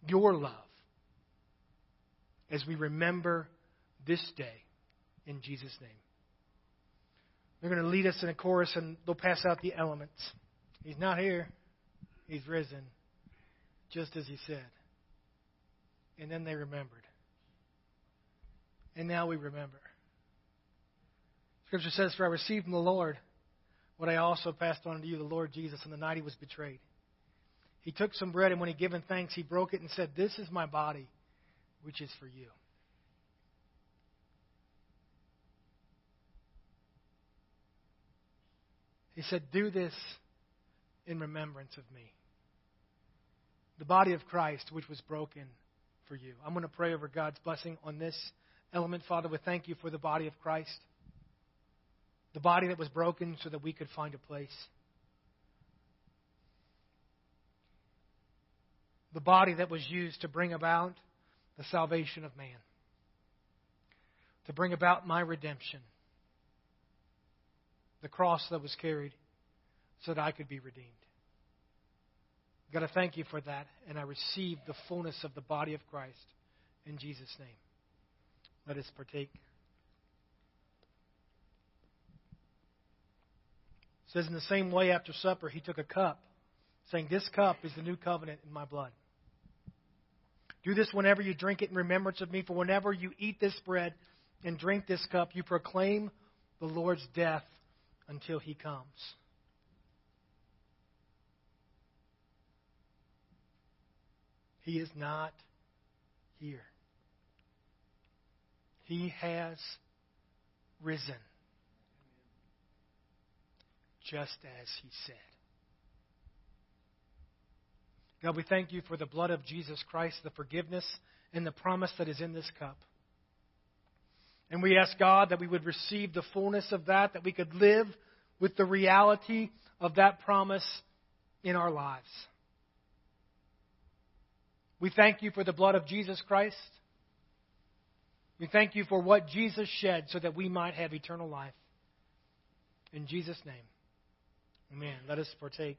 your 0.08 0.34
love 0.34 0.52
as 2.52 2.65
we 2.67 2.76
remember 2.76 3.47
this 4.06 4.21
day 4.36 4.63
in 5.26 5.41
Jesus' 5.41 5.76
name. 5.80 5.89
They're 7.63 7.71
going 7.71 7.82
to 7.82 7.88
lead 7.88 8.08
us 8.08 8.21
in 8.21 8.28
a 8.28 8.34
chorus 8.34 8.69
and 8.76 8.97
they'll 9.06 9.15
pass 9.15 9.45
out 9.45 9.62
the 9.62 9.73
elements. 9.73 10.21
He's 10.84 10.97
not 10.97 11.17
here, 11.17 11.47
He's 12.28 12.45
risen, 12.45 12.82
just 13.89 14.17
as 14.17 14.28
He 14.28 14.38
said. 14.45 14.65
And 16.19 16.30
then 16.30 16.43
they 16.43 16.56
remembered. 16.56 17.06
And 18.97 19.08
now 19.08 19.28
we 19.28 19.38
remember. 19.38 19.80
Scripture 21.67 21.89
says, 21.91 22.13
For 22.15 22.26
I 22.26 22.28
received 22.28 22.65
from 22.65 22.73
the 22.73 22.80
Lord 22.80 23.17
what 23.95 24.10
I 24.10 24.17
also 24.17 24.52
passed 24.52 24.86
on 24.86 24.99
to 24.99 25.08
you, 25.08 25.17
the 25.17 25.23
Lord 25.23 25.54
Jesus, 25.54 25.80
on 25.86 25.91
the 25.91 25.97
night 25.97 26.17
he 26.17 26.21
was 26.21 26.36
betrayed. 26.36 26.80
He 27.84 27.93
took 27.93 28.13
some 28.13 28.34
bread, 28.34 28.52
and 28.52 28.60
when 28.60 28.67
he 28.67 28.76
given 28.76 29.04
thanks, 29.08 29.34
he 29.34 29.41
broke 29.41 29.73
it 29.73 29.80
and 29.80 29.89
said, 29.91 30.10
This 30.17 30.38
is 30.38 30.52
my 30.52 30.65
body, 30.65 31.08
which 31.84 32.02
is 32.02 32.10
for 32.19 32.28
you. 32.28 32.47
He 39.15 39.21
said, 39.23 39.43
Do 39.52 39.69
this 39.69 39.93
in 41.06 41.19
remembrance 41.19 41.76
of 41.78 41.84
me. 41.93 42.12
The 43.80 43.86
body 43.86 44.13
of 44.13 44.26
Christ, 44.26 44.71
which 44.71 44.88
was 44.89 45.02
broken 45.02 45.43
for 46.08 46.15
you. 46.15 46.34
I'm 46.45 46.54
going 46.54 46.63
to 46.63 46.69
pray 46.69 46.93
over 46.93 47.08
God's 47.08 47.38
blessing 47.43 47.78
on 47.84 47.99
this 47.99 48.17
element. 48.73 49.04
Father, 49.08 49.30
we 49.30 49.38
thank 49.43 49.67
you 49.67 49.76
for 49.82 49.89
the 49.89 49.97
body 49.97 50.28
of 50.28 50.34
Christ, 50.41 50.78
the 52.34 52.39
body 52.39 52.67
that 52.67 52.80
was 52.80 52.89
broken 52.89 53.38
so 53.43 53.49
that 53.49 53.63
we 53.63 53.73
could 53.73 53.89
find 53.95 54.13
a 54.13 54.17
place. 54.17 54.54
The 59.13 59.21
body 59.21 59.54
that 59.56 59.69
was 59.69 59.86
used 59.89 60.21
to 60.21 60.28
bring 60.28 60.54
about 60.54 60.93
the 61.58 61.63
salvation 61.65 62.26
of 62.26 62.36
man, 62.36 62.47
to 64.47 64.54
bring 64.54 64.73
about 64.73 65.06
my 65.06 65.19
redemption 65.19 65.80
the 68.04 68.10
cross 68.10 68.46
that 68.52 68.62
was 68.62 68.76
carried 68.80 69.13
so 70.06 70.13
that 70.13 70.22
I 70.22 70.32
could 70.32 70.50
be 70.50 70.60
redeemed. 70.60 70.88
God, 72.72 72.84
I 72.84 72.89
thank 72.94 73.18
you 73.18 73.24
for 73.32 73.39
that, 73.42 73.68
and 73.88 73.98
I 73.98 74.02
receive 74.02 74.58
the 74.68 74.74
fullness 74.88 75.16
of 75.24 75.34
the 75.36 75.42
body 75.42 75.74
of 75.74 75.80
Christ 75.89 76.18
in 76.86 76.98
Jesus' 76.98 77.34
name. 77.39 77.48
Let 78.68 78.78
us 78.78 78.86
partake. 78.96 79.30
It 84.08 84.12
says 84.12 84.28
in 84.28 84.34
the 84.34 84.42
same 84.42 84.72
way 84.72 84.92
after 84.92 85.13
supper 85.13 85.50
he 85.50 85.62
took 85.62 85.78
a 85.78 85.84
cup, 85.84 86.20
saying, 86.92 87.08
This 87.10 87.28
cup 87.34 87.58
is 87.63 87.72
the 87.76 87.84
new 87.84 87.96
covenant 87.96 88.39
in 88.46 88.52
my 88.52 88.66
blood. 88.66 88.92
Do 90.66 90.74
this 90.74 90.89
whenever 90.92 91.22
you 91.22 91.34
drink 91.34 91.62
it 91.62 91.70
in 91.70 91.76
remembrance 91.76 92.22
of 92.22 92.32
me, 92.32 92.42
for 92.42 92.54
whenever 92.54 92.92
you 92.92 93.12
eat 93.18 93.39
this 93.39 93.58
bread 93.66 93.94
and 94.44 94.58
drink 94.58 94.88
this 94.88 95.06
cup, 95.12 95.30
you 95.34 95.44
proclaim 95.44 96.12
the 96.60 96.66
Lord's 96.66 97.06
death 97.16 97.44
until 98.08 98.39
he 98.39 98.54
comes. 98.54 98.86
He 104.62 104.80
is 104.80 104.89
not 104.96 105.34
here. 106.39 106.62
He 108.86 109.13
has 109.22 109.58
risen, 110.82 111.16
just 114.10 114.38
as 114.62 114.68
he 114.82 114.89
said. 115.06 115.16
God, 118.22 118.38
we 118.38 118.44
thank 118.44 118.72
you 118.72 118.82
for 118.88 118.96
the 118.96 119.06
blood 119.06 119.32
of 119.32 119.46
Jesus 119.46 119.84
Christ, 119.89 120.16
the 120.24 120.30
forgiveness 120.30 120.86
and 121.34 121.46
the 121.46 121.52
promise 121.52 121.92
that 121.98 122.08
is 122.08 122.22
in 122.22 122.32
this 122.32 122.50
cup. 122.58 122.78
And 124.51 124.62
we 124.62 124.77
ask 124.77 124.97
God 124.99 125.29
that 125.29 125.39
we 125.39 125.47
would 125.47 125.65
receive 125.65 126.13
the 126.13 126.23
fullness 126.34 126.65
of 126.71 126.86
that, 126.86 127.13
that 127.13 127.23
we 127.23 127.32
could 127.32 127.53
live 127.56 127.88
with 128.39 128.56
the 128.56 128.65
reality 128.65 129.49
of 129.79 129.95
that 129.95 130.21
promise 130.21 130.65
in 131.43 131.56
our 131.56 131.71
lives. 131.71 132.08
We 134.79 134.89
thank 134.89 135.21
you 135.21 135.32
for 135.32 135.43
the 135.43 135.53
blood 135.53 135.75
of 135.75 135.86
Jesus 135.88 136.21
Christ. 136.27 136.58
We 138.39 138.47
thank 138.47 138.75
you 138.75 138.84
for 138.84 139.01
what 139.01 139.27
Jesus 139.27 139.69
shed 139.79 140.06
so 140.10 140.19
that 140.19 140.36
we 140.36 140.49
might 140.49 140.73
have 140.73 140.93
eternal 140.93 141.29
life. 141.29 141.53
In 142.91 143.08
Jesus' 143.08 143.39
name, 143.45 143.56
amen. 144.73 144.97
Let 145.08 145.19
us 145.19 145.34
partake. 145.39 145.77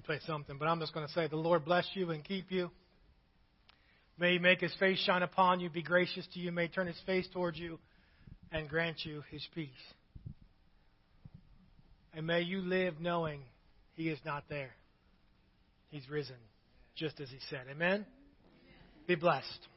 Play 0.00 0.20
something, 0.26 0.56
but 0.58 0.66
I'm 0.66 0.80
just 0.80 0.94
going 0.94 1.06
to 1.06 1.12
say, 1.12 1.26
the 1.26 1.36
Lord 1.36 1.64
bless 1.64 1.86
you 1.94 2.10
and 2.10 2.24
keep 2.24 2.50
you. 2.50 2.70
May 4.18 4.32
he 4.34 4.38
make 4.38 4.60
his 4.60 4.74
face 4.78 4.98
shine 4.98 5.22
upon 5.22 5.60
you, 5.60 5.68
be 5.68 5.82
gracious 5.82 6.26
to 6.34 6.40
you, 6.40 6.52
may 6.52 6.68
turn 6.68 6.86
his 6.86 7.00
face 7.04 7.26
towards 7.32 7.58
you, 7.58 7.78
and 8.52 8.68
grant 8.68 9.04
you 9.04 9.22
his 9.30 9.46
peace. 9.54 9.68
And 12.14 12.26
may 12.26 12.42
you 12.42 12.60
live 12.60 13.00
knowing 13.00 13.40
he 13.94 14.08
is 14.08 14.18
not 14.24 14.44
there. 14.48 14.70
He's 15.90 16.08
risen, 16.08 16.36
just 16.94 17.20
as 17.20 17.28
he 17.28 17.38
said. 17.50 17.62
Amen? 17.70 18.06
Be 19.06 19.14
blessed. 19.14 19.68